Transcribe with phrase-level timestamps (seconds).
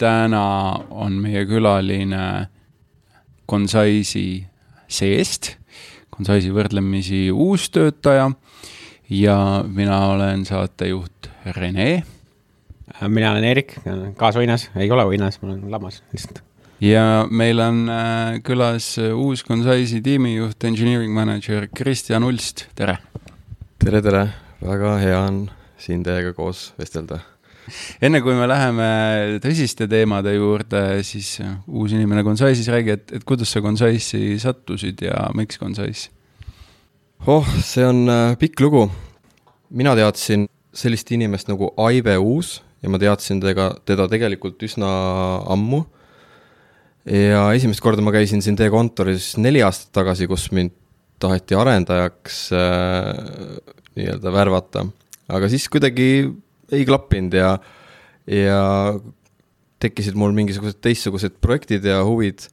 [0.00, 0.44] täna
[0.90, 2.48] on meie külaline
[3.50, 4.44] Consize'i
[4.90, 5.54] seest,
[6.14, 8.30] Consize'i võrdlemisi uus töötaja
[9.10, 9.36] ja
[9.66, 12.02] mina olen saatejuht Rene.
[13.08, 13.76] mina olen Eerik,
[14.16, 16.42] kaasvõinas, ei ole võinas, ma olen lammas lihtsalt.
[16.80, 22.98] ja meil on äh, külas uus Consize'i tiimijuht, engineering manager Kristjan Ulst, tere!
[23.78, 24.24] tere, tere,
[24.62, 25.44] väga hea on
[25.80, 27.20] siin teiega koos vestelda
[28.06, 28.88] enne kui me läheme
[29.42, 31.36] tõsiste teemade juurde, siis
[31.66, 36.10] uus inimene Consize'is, räägi, et, et kuidas sa Consize'i sattusid ja miks Concise?
[37.26, 38.88] oh, see on äh, pikk lugu.
[39.70, 44.90] mina teadsin sellist inimest nagu Aive Uus ja ma teadsin tega, teda tegelikult üsna
[45.50, 45.84] ammu.
[47.04, 50.72] ja esimest korda ma käisin siin teie kontoris neli aastat tagasi, kus mind
[51.20, 53.58] taheti arendajaks äh,
[53.96, 54.86] nii-öelda värvata,
[55.28, 56.30] aga siis kuidagi
[56.72, 57.54] ei klappinud ja,
[58.30, 58.60] ja
[59.80, 62.46] tekkisid mul mingisugused teistsugused projektid ja huvid.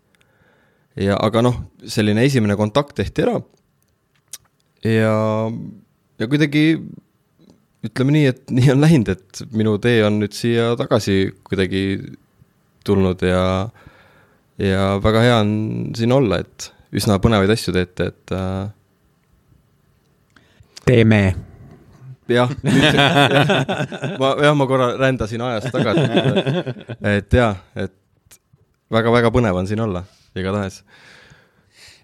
[0.98, 3.42] ja aga noh, selline esimene kontakt tehti ära.
[4.84, 5.18] ja,
[6.20, 6.64] ja kuidagi
[7.88, 11.84] ütleme nii, et nii on läinud, et minu tee on nüüd siia tagasi kuidagi
[12.88, 13.44] tulnud ja,
[14.62, 15.52] ja väga hea on
[15.98, 18.72] siin olla, et üsna põnevaid asju teete, et äh....
[20.88, 21.22] teeme
[22.32, 22.52] jah,
[24.22, 26.08] ma, jah, ma korra rändasin ajas tagasi.
[27.16, 28.40] et jah, et
[28.94, 30.04] väga-väga põnev on siin olla,
[30.38, 30.84] igatahes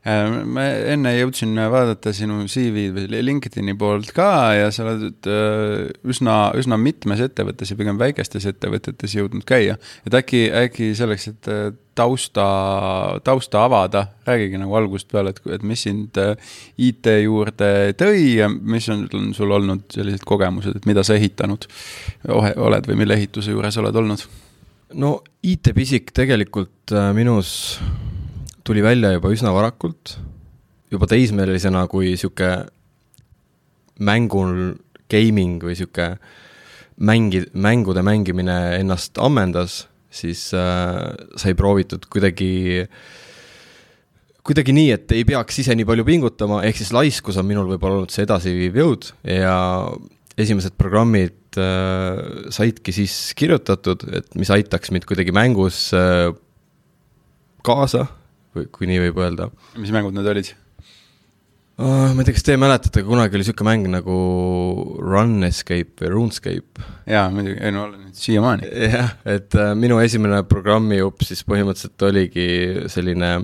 [0.04, 6.34] Äh, ma enne jõudsin vaadata sinu CV-d LinkedIni poolt ka ja sa oled äh, üsna,
[6.60, 9.78] üsna mitmes ettevõttes ja pigem väikestes ettevõtetes jõudnud käia.
[10.04, 11.52] et äkki, äkki selleks, et
[11.96, 12.46] tausta,
[13.24, 16.18] tausta avada, räägigi nagu algusest peale, et, et mis sind
[16.82, 21.68] IT juurde tõi ja mis on, on sul olnud sellised kogemused, et mida sa ehitanud
[22.34, 24.26] oled või mille ehituse juures oled olnud?
[24.94, 27.80] no IT-pisik tegelikult minus
[28.64, 30.18] tuli välja juba üsna varakult,
[30.94, 32.52] juba teismelisena, kui sihuke
[34.04, 34.76] mängul
[35.12, 36.14] gaming või sihuke
[36.98, 39.84] mängi, mängude mängimine ennast ammendas,
[40.14, 40.98] siis äh,
[41.40, 42.86] sai proovitud kuidagi,
[44.46, 48.02] kuidagi nii, et ei peaks ise nii palju pingutama, ehk siis laiskus on minul võib-olla
[48.02, 49.58] olnud see edasiviiv jõud ja
[50.40, 56.30] esimesed programmid äh, saidki siis kirjutatud, et mis aitaks mind kuidagi mängus äh,
[57.66, 58.08] kaasa
[58.54, 59.50] kui nii võib öelda.
[59.82, 60.54] mis mängud need olid
[61.78, 62.14] uh,?
[62.14, 64.18] ma ei tea, kas te mäletate, kunagi oli niisugune mäng nagu
[65.02, 66.88] Run Escape või RuneScape?
[67.10, 68.70] jaa, muidugi, ei no olen siiamaani.
[68.94, 72.48] jah, et uh, minu esimene programmijupp siis põhimõtteliselt oligi
[72.94, 73.36] selline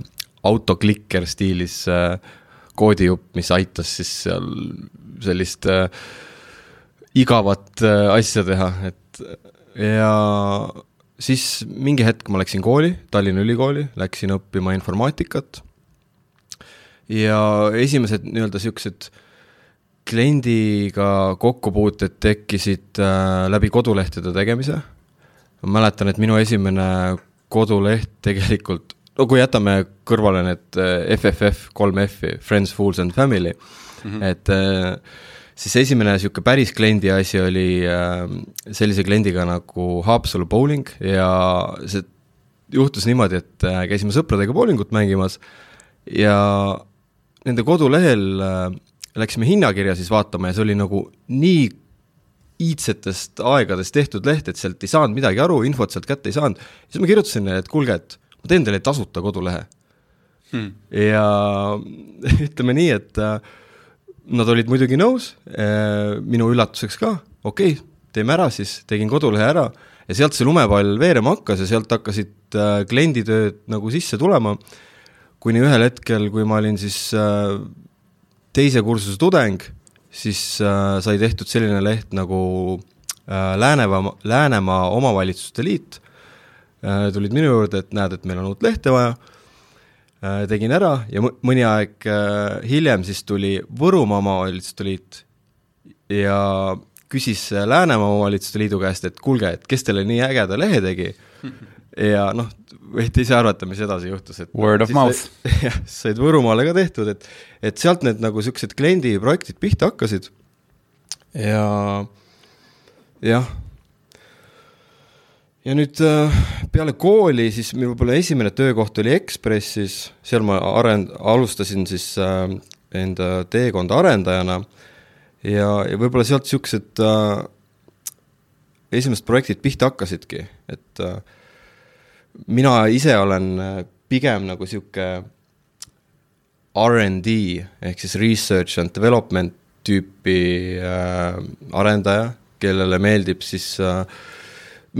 [0.49, 2.15] autoklikker stiilis uh,
[2.79, 4.45] koodijupp, mis aitas siis seal
[5.23, 5.87] sellist uh,
[7.19, 9.23] igavat uh, asja teha, et
[9.79, 10.13] ja
[11.19, 15.61] siis mingi hetk ma läksin kooli, Tallinna Ülikooli, läksin õppima informaatikat.
[17.09, 17.39] Ja
[17.79, 19.09] esimesed nii-öelda siuksed
[20.09, 24.79] kliendiga kokkupuuted tekkisid äh, läbi kodulehtede tegemise.
[25.61, 27.17] ma mäletan, et minu esimene
[27.51, 30.79] koduleht tegelikult, no kui jätame kõrvale need
[31.17, 34.23] FFF, äh, kolm F-i, Friends, Fools and Family mm, -hmm.
[34.23, 34.95] et äh,
[35.59, 38.23] siis esimene niisugune päris kliendi asi oli äh,
[38.71, 41.29] sellise kliendiga nagu Haapsalu bowling ja
[41.85, 42.05] see
[42.73, 45.39] juhtus niimoodi, et äh, käisime sõpradega bowlingut mängimas
[46.05, 46.37] ja
[47.49, 48.63] nende kodulehel äh,
[49.19, 51.67] läksime hinnakirja siis vaatama ja see oli nagu nii
[52.59, 56.59] iidsetest aegadest tehtud leht, et sealt ei saanud midagi aru, infot sealt kätte ei saanud,
[56.89, 59.63] siis ma kirjutasin neile, et kuulge, et ma teen teile tasuta kodulehe.
[60.49, 60.71] Hmm..
[60.89, 61.23] ja
[62.47, 63.37] ütleme nii, et äh,
[64.29, 67.15] Nad olid muidugi nõus, äh, minu üllatuseks ka,
[67.49, 69.63] okei okay,, teeme ära siis, tegin kodulehe ära.
[70.05, 72.57] Ja sealt see lumepall veerema hakkas ja sealt hakkasid
[72.89, 74.55] klienditööd nagu sisse tulema,
[75.39, 77.57] kuni ühel hetkel, kui ma olin siis äh,
[78.55, 79.61] teise kursuse tudeng,
[80.09, 82.39] siis sai tehtud selline leht nagu
[83.29, 85.99] Läänemaa, Läänemaa Omavalitsuste Liit,
[87.13, 89.11] tulid minu juurde, et näed, et meil on uut lehte vaja.
[90.19, 95.21] Äh, tegin ära ja mõni aeg äh, hiljem siis tuli Võrumaa Omavalitsuste Liit
[96.11, 96.39] ja
[97.07, 101.13] küsis Läänemaa Omavalitsuste Liidu käest, et kuulge, et kes teile nii ägeda lehe tegi
[101.99, 102.49] ja noh,
[102.95, 105.27] võite ise arvata, mis edasi juhtus, et word of mouth.
[105.65, 107.27] jah, said Võrumaale ka tehtud, et
[107.65, 110.29] et sealt need nagu niisugused kliendiprojektid pihta hakkasid.
[111.35, 112.05] Ja
[113.25, 113.49] jah.
[115.67, 116.35] Ja nüüd äh,
[116.71, 122.47] peale kooli siis minu võib-olla esimene töökoht oli Ekspressis, seal ma arend-, alustasin siis äh,
[122.95, 124.61] enda teekonda arendajana.
[125.43, 127.43] Ja, ja võib-olla sealt niisugused äh,
[128.95, 131.19] esimesed projektid pihta hakkasidki, et äh,
[132.47, 135.09] mina ise olen äh, pigem nagu sihuke
[136.79, 137.29] RD
[137.81, 139.55] ehk siis research and development
[139.85, 140.39] tüüpi
[140.83, 141.39] äh,
[141.73, 144.03] arendaja, kellele meeldib siis äh,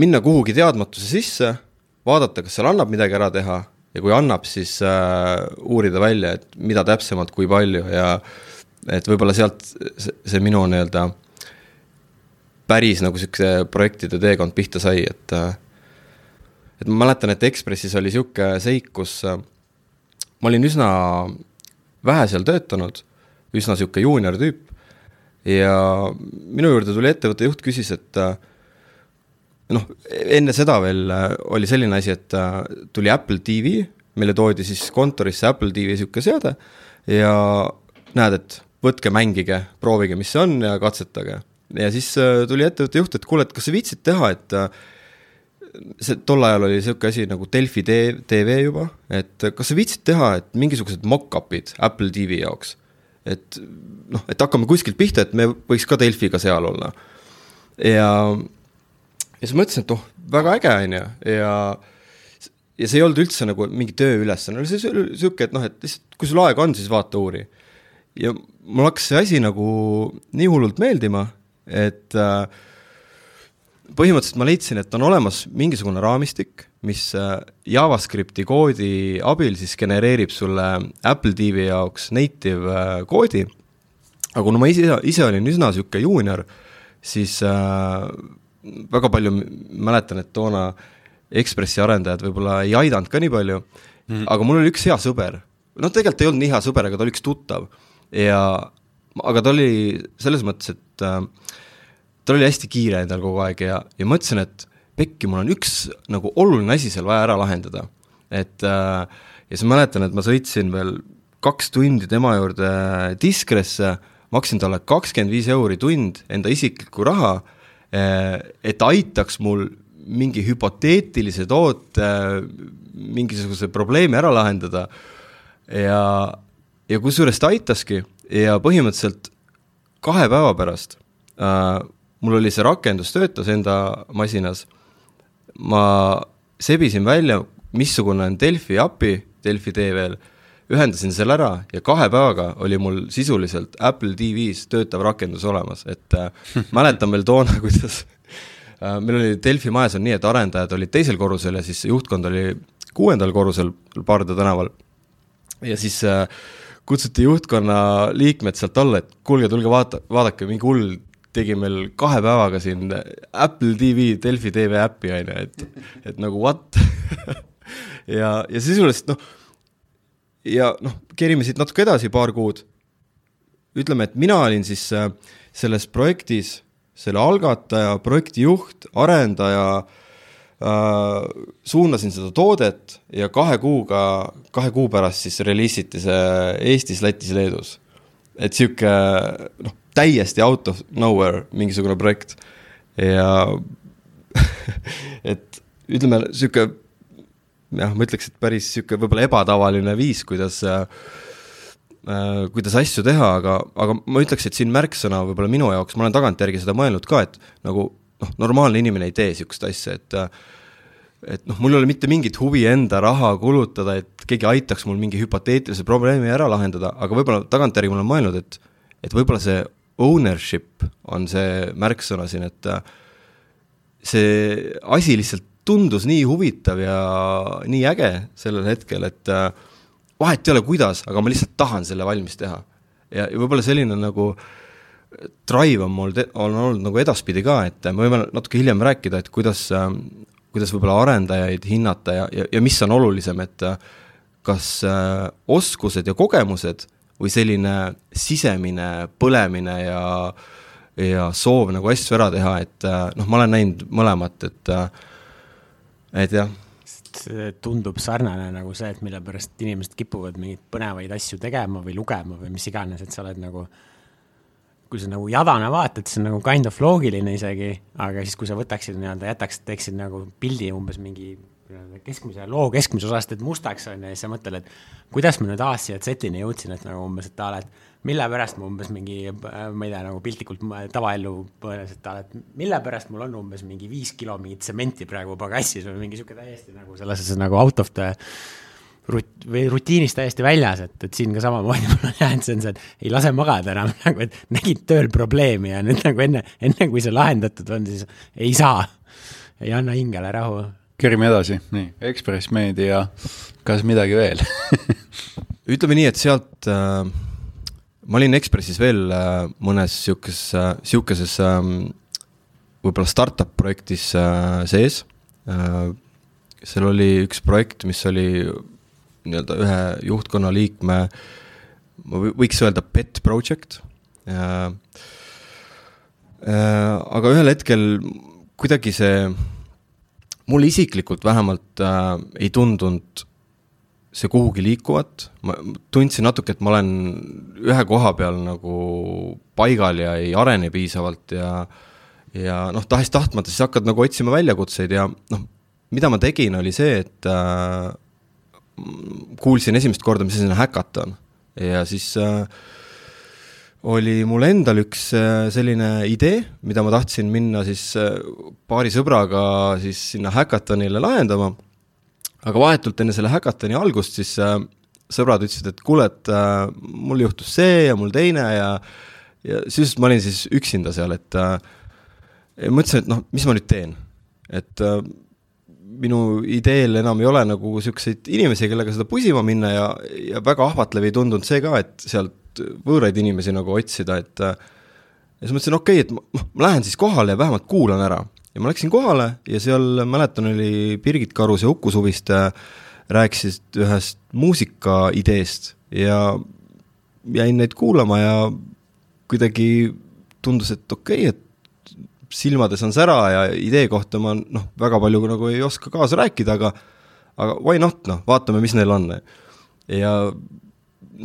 [0.00, 1.52] minna kuhugi teadmatuse sisse,
[2.06, 3.60] vaadata, kas seal annab midagi ära teha
[3.94, 8.12] ja kui annab, siis äh, uurida välja, et mida täpsemalt, kui palju ja
[8.90, 11.08] et võib-olla sealt see, see minu nii-öelda
[12.70, 15.52] päris nagu niisuguse projektide teekond pihta sai, et äh,
[16.80, 19.38] et ma mäletan, et Ekspressis oli niisugune seik, kus äh,
[20.40, 20.88] ma olin üsna
[22.06, 23.02] vähe seal töötanud,
[23.56, 24.62] üsna niisugune juunior tüüp,
[25.48, 25.74] ja
[26.12, 28.32] minu juurde tuli ettevõtte juht, küsis, et äh,
[29.76, 32.38] noh, enne seda veel äh, oli selline asi, et
[32.96, 33.82] tuli Apple TV,
[34.20, 36.56] meile toodi siis kontorisse Apple TV niisugune seade
[37.08, 37.34] ja
[38.16, 41.36] näed, et võtke, mängige, proovige, mis see on ja katsetage.
[41.76, 42.08] ja siis
[42.48, 44.56] tuli ettevõtte juht, et kuule, et kas sa viitsid teha, et
[46.02, 50.32] see tol ajal oli niisugune asi nagu Delfi TV juba, et kas sa viitsid teha,
[50.40, 52.76] et mingisugused mock-up'id Apple TV jaoks?
[53.28, 53.58] et
[54.10, 56.90] noh, et hakkame kuskilt pihta, et me võiks ka Delfiga seal olla.
[57.76, 58.10] ja,
[59.36, 61.06] ja siis mõtlesin, et oh, väga äge, on ju,
[61.36, 61.54] ja
[62.80, 66.16] ja see ei olnud üldse nagu mingi tööülesanne, see oli niisugune, et noh, et lihtsalt
[66.16, 67.44] kui sul aega on, siis vaata, uuri.
[68.20, 69.68] ja mul hakkas see asi nagu
[70.32, 71.26] nii hullult meeldima,
[71.68, 72.64] et äh,
[73.96, 77.38] põhimõtteliselt ma leidsin, et on olemas mingisugune raamistik, mis äh,
[77.68, 78.92] JavaScripti koodi
[79.26, 80.66] abil siis genereerib sulle
[81.06, 83.44] Apple TV jaoks native äh, koodi,
[84.32, 86.44] aga kuna ma ise, ise olin üsna niisugune juunior,
[87.02, 88.08] siis äh,
[88.92, 89.34] väga palju
[89.70, 90.70] mäletan, et toona
[91.30, 93.60] Ekspressi arendajad võib-olla ei aidanud ka nii palju.
[94.10, 95.36] Mm., aga mul oli üks hea sõber,
[95.78, 97.68] noh, tegelikult ei olnud nii hea sõber, aga ta oli üks tuttav.
[98.10, 98.40] Ja
[99.30, 99.70] aga ta oli
[100.18, 101.20] selles mõttes, et äh,
[102.30, 104.68] tal oli hästi kiire endal kogu aeg ja, ja mõtlesin, et
[105.00, 107.88] pekki, mul on üks nagu oluline asi seal vaja ära lahendada.
[108.30, 109.02] et äh,
[109.50, 111.00] ja siis mäletan, et ma sõitsin veel
[111.42, 112.70] kaks tundi tema juurde
[113.18, 113.96] Diskresse,
[114.30, 117.40] maksin talle kakskümmend viis euri tund enda isiklikku raha,
[117.90, 119.66] äh, et aitaks mul
[120.06, 122.06] mingi hüpoteetilise toote
[122.94, 124.86] mingisuguse probleemi ära lahendada
[125.66, 126.02] ja,
[126.90, 129.32] ja kusjuures ta aitaski ja põhimõtteliselt
[130.04, 131.00] kahe päeva pärast
[131.42, 131.80] äh,
[132.20, 134.66] mul oli see rakendus, töötas enda masinas,
[135.58, 135.84] ma
[136.60, 137.40] sebisin välja,
[137.72, 139.14] missugune on Delfi API,
[139.44, 140.16] Delfi TV-l,
[140.70, 146.14] ühendasin selle ära ja kahe päevaga oli mul sisuliselt Apple TV-s töötav rakendus olemas, et
[146.14, 146.30] äh,
[146.76, 148.04] mäletan veel toona, kuidas
[148.78, 152.30] äh, meil oli Delfi majas on nii, et arendajad olid teisel korrusel ja siis juhtkond
[152.30, 152.54] oli
[152.94, 153.72] kuuendal korrusel
[154.06, 154.70] Paarde tänaval.
[155.62, 156.28] ja siis äh,
[156.86, 160.94] kutsuti juhtkonna liikmed sealt alla, et kuulge, tulge vaata, vaadake, mingi hull
[161.36, 162.90] tegi meil kahe päevaga siin
[163.32, 166.78] Apple TV, Delfi TV äppi, on ju, et, et nagu what
[168.20, 169.28] ja, ja sisuliselt noh,
[170.48, 172.64] ja noh, kerime siit natuke edasi paar kuud.
[173.78, 175.10] ütleme, et mina olin siis äh,
[175.54, 176.60] selles projektis
[177.00, 181.28] selle algataja, projektijuht, arendaja äh,,
[181.64, 184.02] suunasin seda toodet ja kahe kuuga,
[184.52, 186.24] kahe kuu pärast siis reliisiti see
[186.74, 187.78] Eestis, Lätis, Leedus.
[188.36, 188.90] et sihuke
[189.64, 192.36] noh, täiesti out of nowhere mingisugune projekt.
[193.00, 193.46] Ja
[195.32, 195.60] et
[195.90, 196.68] ütleme, sihuke
[197.76, 200.84] jah, ma ütleks, et päris sihuke võib-olla ebatavaline viis, kuidas äh,
[202.54, 206.16] kuidas asju teha, aga, aga ma ütleks, et siin märksõna võib-olla minu jaoks, ma olen
[206.16, 210.18] tagantjärgi seda mõelnud ka, et nagu noh, normaalne inimene ei tee niisugust asja, et
[211.20, 214.96] et noh, mul ei ole mitte mingit huvi enda raha kulutada, et keegi aitaks mul
[214.96, 218.56] mingi hüpoteetilise probleemi ära lahendada, aga võib-olla tagantjärgi ma olen mõelnud, et
[219.04, 219.60] et võib-olla see
[220.00, 222.80] ownership on see märksõna siin, et äh,
[224.00, 227.00] see asi lihtsalt tundus nii huvitav ja
[227.68, 229.50] nii äge sellel hetkel, et äh,
[230.20, 232.62] vahet ei ole, kuidas, aga ma lihtsalt tahan selle valmis teha.
[233.10, 234.32] ja, ja võib-olla selline nagu
[235.50, 239.32] drive on mul, on olnud nagu edaspidi ka, et me võime natuke hiljem rääkida, et
[239.34, 239.90] kuidas, äh,
[240.54, 243.68] kuidas võib-olla arendajaid hinnata ja, ja, ja mis on olulisem, et
[244.46, 244.80] kas
[245.52, 246.86] oskused ja kogemused
[247.20, 247.74] või selline
[248.12, 248.88] sisemine
[249.20, 250.00] põlemine ja
[251.00, 255.06] ja soov nagu asju ära teha, et äh, noh, ma olen näinud mõlemat, et äh,
[256.24, 256.50] et jah.
[257.62, 262.36] tundub sarnane nagu see, et mille pärast inimesed kipuvad mingeid põnevaid asju tegema või lugema
[262.38, 263.64] või mis iganes, et sa oled nagu
[264.90, 267.70] kui sa nagu jadana vaatad, siis on nagu kind of loogiline isegi,
[268.02, 271.36] aga siis, kui sa võtaksid nii-öelda, jätaks, teeksid nagu pildi umbes mingi
[272.06, 275.50] keskmise, loo keskmise osast teed mustaks, on ju, ja siis sa mõtled, et kuidas ma
[275.50, 278.68] nüüd A-st siia Z-ini jõudsin, et nagu umbes, et a la, et mille pärast ma
[278.68, 283.12] umbes mingi, ma ei tea, nagu piltlikult tavaellu põles, et a la, et mille pärast
[283.12, 286.96] mul on umbes mingi viis kilo mingit tsementi praegu pagassis või mingi niisugune täiesti nagu
[286.98, 288.14] selles suhtes nagu out of the
[289.12, 292.64] rut-, või rutiinist täiesti väljas, et, et siin ka samamoodi mul on jäänud, see on
[292.64, 296.44] see, et ei lase magada enam nagu, et nägid tööl probleemi ja nüüd nagu enne,
[296.60, 298.84] enne kui see lahendatud on, siis ei saa.
[299.60, 300.62] ei anna hingele rahu.
[301.00, 303.06] Kerime edasi, nii, Ekspress Meedia,
[303.66, 304.42] kas midagi veel
[305.74, 307.06] ütleme nii, et sealt äh,
[308.10, 311.58] ma olin Ekspressis veel äh, mõnes sihukeses äh,, sihukeses äh,
[312.84, 315.04] võib-olla startup projektis äh, sees
[315.48, 315.92] äh,.
[316.60, 318.44] seal oli üks projekt, mis oli
[319.24, 319.78] nii-öelda ühe
[320.10, 320.98] juhtkonna liikme,
[322.04, 323.80] ma võiks öelda pet project
[324.28, 324.74] äh,.
[326.40, 327.82] Äh, aga ühel hetkel
[328.60, 329.26] kuidagi see,
[330.50, 333.26] mulle isiklikult vähemalt äh, ei tundunud
[334.10, 335.54] see kuhugi liikuvat, ma
[335.94, 336.88] tundsin natuke, et ma olen
[337.62, 338.74] ühe koha peal nagu
[339.58, 341.52] paigal ja ei arene piisavalt ja
[342.34, 345.44] ja noh, tahes-tahtmata siis hakkad nagu otsima väljakutseid ja noh,
[345.94, 347.90] mida ma tegin, oli see, et äh,
[349.40, 351.16] kuulsin esimest korda, mis asi on häkaton.
[351.60, 352.46] Ja siis äh,
[353.88, 358.18] oli mul endal üks äh, selline idee, mida ma tahtsin minna siis äh,
[358.68, 359.42] paari sõbraga
[359.80, 361.54] siis sinna häkatonile lahendama,
[362.44, 364.58] aga vahetult enne selle häkatoni algust siis äh,
[365.10, 366.28] sõbrad ütlesid, et kuule, et
[366.78, 368.68] mul juhtus see ja mul teine ja
[369.42, 371.56] ja siis ma olin siis üksinda seal, et äh,
[372.68, 373.96] mõtlesin, et noh, mis ma nüüd teen,
[374.52, 374.82] et
[376.00, 379.88] minu ideel enam ei ole nagu niisuguseid inimesi, kellega seda pusima minna ja,
[380.34, 384.54] ja väga ahvatlev ei tundunud see ka, et sealt võõraid inimesi nagu otsida, et ja
[385.48, 388.20] siis mõtlesin, okei okay,, et ma, ma lähen siis kohale ja vähemalt kuulan ära.
[388.54, 392.50] ja ma läksin kohale ja seal, mäletan, oli Birgit Karus ja Uku Suviste
[393.10, 396.38] rääkisid ühest muusikaideest ja
[397.34, 398.34] jäin neid kuulama ja
[399.30, 399.94] kuidagi
[400.42, 401.96] tundus, et okei okay,, et
[402.30, 406.54] silmades on sära ja idee kohta ma noh, väga palju nagu ei oska kaasa rääkida,
[406.54, 406.72] aga
[407.40, 409.08] aga why not, noh, vaatame, mis neil on.
[409.88, 410.12] ja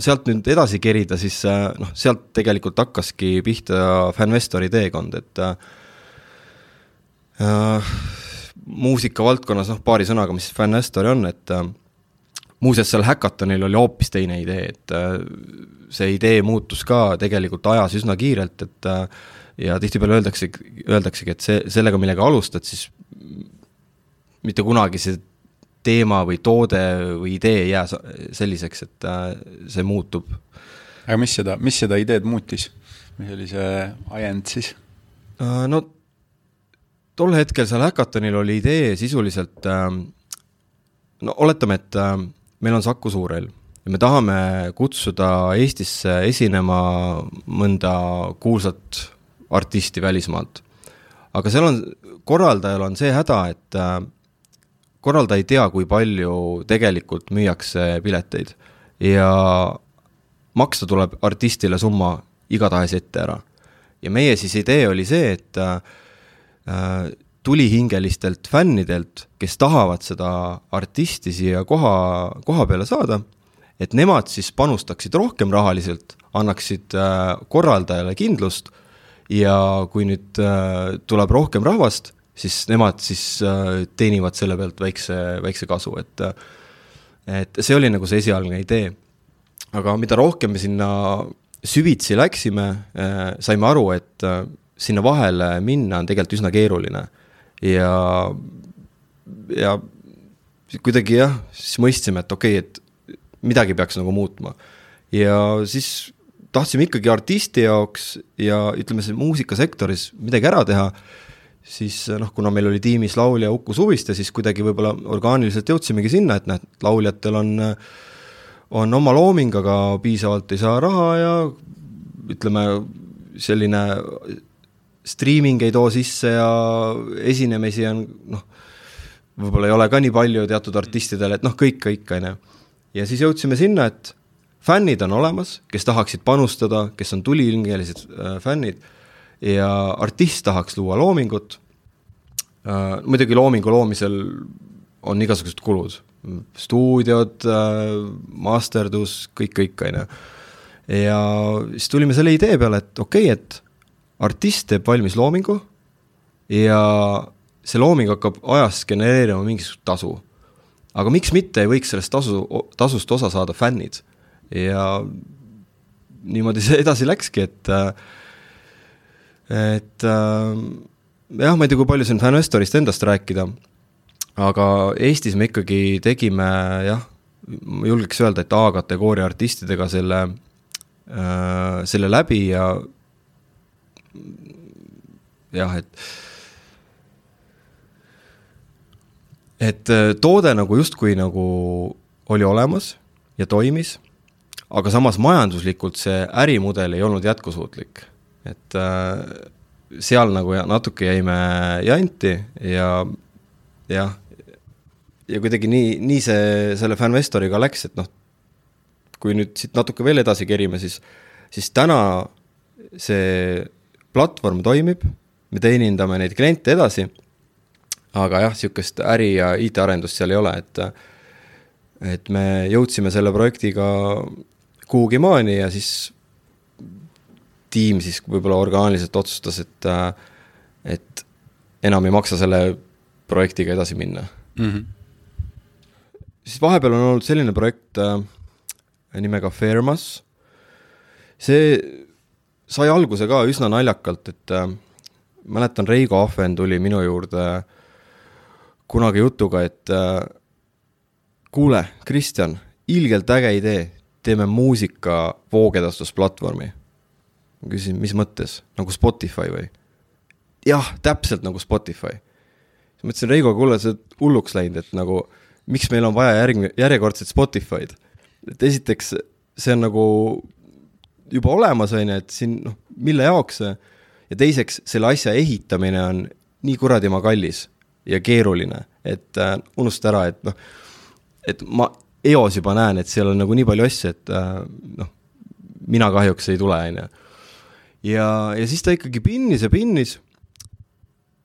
[0.02, 5.56] sealt nüüd edasi kerida, siis äh, noh, sealt tegelikult hakkaski pihta Fanvestori teekond, et äh,
[7.46, 7.96] äh
[8.66, 11.68] muusikavaldkonnas noh, paari sõnaga, mis Fanvestori on, et äh,
[12.66, 15.20] muuseas, seal Hackathonil oli hoopis teine idee, et äh,
[15.94, 19.06] see idee muutus ka tegelikult ajas üsna kiirelt, et äh,
[19.68, 20.50] ja tihtipeale öeldakse,
[20.88, 22.90] öeldaksegi, et see, sellega, millega alustad, siis
[24.46, 25.20] mitte kunagi see
[25.86, 26.82] teema või toode
[27.22, 27.86] või idee ei jää
[28.36, 29.28] selliseks, et äh,
[29.72, 30.32] see muutub.
[31.06, 32.70] aga mis seda, mis seda ideed muutis?
[33.20, 33.84] mis oli see
[34.18, 34.74] ajend siis?
[35.42, 35.84] Äh, no
[37.16, 39.92] tol hetkel seal Hackathonil oli idee sisuliselt, äh,
[41.22, 42.02] no oletame, et
[42.60, 43.48] meil on Saku Suurel
[43.86, 44.38] ja me tahame
[44.76, 45.30] kutsuda
[45.62, 46.80] Eestisse esinema
[47.46, 47.94] mõnda
[48.42, 49.04] kuulsat
[49.54, 50.64] artisti välismaalt.
[51.36, 51.82] aga seal on,
[52.26, 54.00] korraldajal on see häda, et äh,
[55.06, 58.56] korraldaja ei tea, kui palju tegelikult müüakse pileteid
[59.04, 59.30] ja
[60.58, 62.18] maksta tuleb artistile summa
[62.50, 63.38] igatahes ette ära.
[64.02, 67.12] ja meie siis idee oli see, et äh,
[67.46, 70.30] tulihingelistelt fännidelt, kes tahavad seda
[70.74, 71.96] artisti siia koha,
[72.46, 73.20] koha peale saada,
[73.80, 78.72] et nemad siis panustaksid rohkem rahaliselt, annaksid äh, korraldajale kindlust
[79.30, 79.58] ja
[79.92, 85.68] kui nüüd äh, tuleb rohkem rahvast, siis nemad siis äh, teenivad selle pealt väikse, väikse
[85.70, 86.36] kasu, et äh,
[87.42, 88.92] et see oli nagu see esialgne idee.
[89.76, 90.90] aga mida rohkem me sinna
[91.66, 94.26] süvitsi läksime äh,, saime aru, et
[94.78, 97.02] sinna vahele minna on tegelikult üsna keeruline
[97.64, 97.92] ja,
[99.56, 99.76] ja
[100.84, 104.56] kuidagi jah, siis mõistsime, et okei okay,, et midagi peaks nagu muutma.
[105.14, 105.38] ja
[105.70, 106.12] siis
[106.56, 110.90] tahtsime ikkagi artisti jaoks ja ütleme, see muusikasektoris midagi ära teha,
[111.66, 116.38] siis noh, kuna meil oli tiimis laulja Uku Suviste, siis kuidagi võib-olla orgaaniliselt jõudsimegi sinna,
[116.38, 117.54] et noh, et lauljatel on,
[118.82, 121.32] on oma looming, aga piisavalt ei saa raha ja
[122.36, 122.66] ütleme,
[123.42, 123.82] selline
[125.06, 126.50] striiming ei too sisse ja
[127.26, 128.04] esinemisi on
[128.34, 128.46] noh,
[129.42, 132.36] võib-olla ei ole ka nii palju teatud artistidel, et noh, kõik, kõik, on ju.
[133.02, 134.14] ja siis jõudsime sinna, et
[134.66, 138.82] fännid on olemas, kes tahaksid panustada, kes on tulihingelised äh, fännid
[139.42, 141.60] ja artist tahaks luua loomingut
[142.68, 144.18] äh,, muidugi loomingu loomisel
[145.06, 146.00] on igasugused kulud,
[146.58, 147.94] stuudiod äh,,
[148.48, 150.06] masterdus, kõik, kõik, on ju.
[151.06, 151.20] ja
[151.76, 153.62] siis tulime selle idee peale, et okei okay,, et
[154.26, 155.60] artist teeb valmis loomingu
[156.50, 156.80] ja
[157.66, 160.14] see looming hakkab ajas genereerima mingisugust tasu
[160.96, 162.44] aga miks mitte ei võiks sellest tasu,
[162.80, 164.02] tasust osa saada fännid.
[164.54, 165.04] ja
[166.26, 167.72] niimoodi see edasi läkski, et
[169.50, 173.48] et jah, ma ei tea, kui palju siin Fanestorist endast rääkida,
[174.42, 176.48] aga Eestis me ikkagi tegime
[176.88, 177.06] jah,
[177.46, 182.70] ma julgeks öelda, et A-kategooria artistidega selle äh,, selle läbi ja
[185.56, 186.08] jah, et
[189.60, 191.46] et äh, toode nagu justkui nagu
[192.30, 192.96] oli olemas
[193.38, 193.98] ja toimis,
[194.70, 198.04] aga samas majanduslikult see ärimudel ei olnud jätkusuutlik.
[198.46, 199.22] Et äh,
[200.02, 201.38] seal nagu natuke jäime
[201.86, 202.90] janti ja
[203.92, 204.16] jah,
[205.30, 206.48] ja kuidagi nii, nii see
[206.80, 208.10] selle Fanvestoriga läks, et noh,
[209.22, 211.00] kui nüüd siit natuke veel edasi kerime, siis,
[211.54, 212.00] siis täna
[213.02, 213.64] see
[214.16, 215.04] platvorm toimib,
[215.52, 217.08] me teenindame neid kliente edasi,
[218.16, 220.86] aga jah, niisugust äri ja IT-arendust seal ei ole, et
[222.06, 223.86] et me jõudsime selle projektiga
[224.92, 226.12] kuhugi maani ja siis
[227.76, 229.90] tiim siis võib-olla orgaaniliselt otsustas, et
[230.86, 231.26] et
[231.86, 232.60] enam ei maksa selle
[233.28, 234.24] projektiga edasi minna
[234.56, 234.70] mm.
[234.70, 234.96] -hmm
[236.46, 238.20] siis vahepeal on olnud selline projekt äh,
[239.22, 240.24] nimega Fairmas.
[241.38, 241.76] see
[242.66, 244.70] sai alguse ka üsna naljakalt, et äh,
[245.46, 247.64] mäletan, Reigo Ahven tuli minu juurde
[248.88, 250.22] kunagi jutuga, et äh,
[251.52, 253.92] kuule, Kristjan, ilgelt äge idee,
[254.24, 256.72] teeme muusika voogedastusplatvormi.
[257.66, 259.66] Ma küsisin, mis mõttes, nagu Spotify või?
[260.66, 262.18] jah, täpselt nagu Spotify.
[262.96, 265.24] siis ma ütlesin Reigo, kuule, sa oled hulluks läinud, et nagu
[265.72, 267.96] miks meil on vaja järg-, järjekordset Spotify'd.
[268.52, 269.14] et esiteks,
[269.58, 270.06] see on nagu
[271.32, 273.76] juba olemas, on ju, et siin noh, mille jaoks see,
[274.30, 276.26] ja teiseks, selle asja ehitamine on
[276.66, 277.66] nii kuradima kallis
[278.06, 280.58] ja keeruline, et äh, unusta ära, et noh,
[281.46, 281.90] et ma
[282.26, 284.64] eos juba näen, et seal on nagu nii palju asju, et äh,
[285.02, 285.12] noh,
[285.88, 287.08] mina kahjuks ei tule, on ju.
[288.06, 290.18] Ja, ja siis ta ikkagi pinnis ja pinnis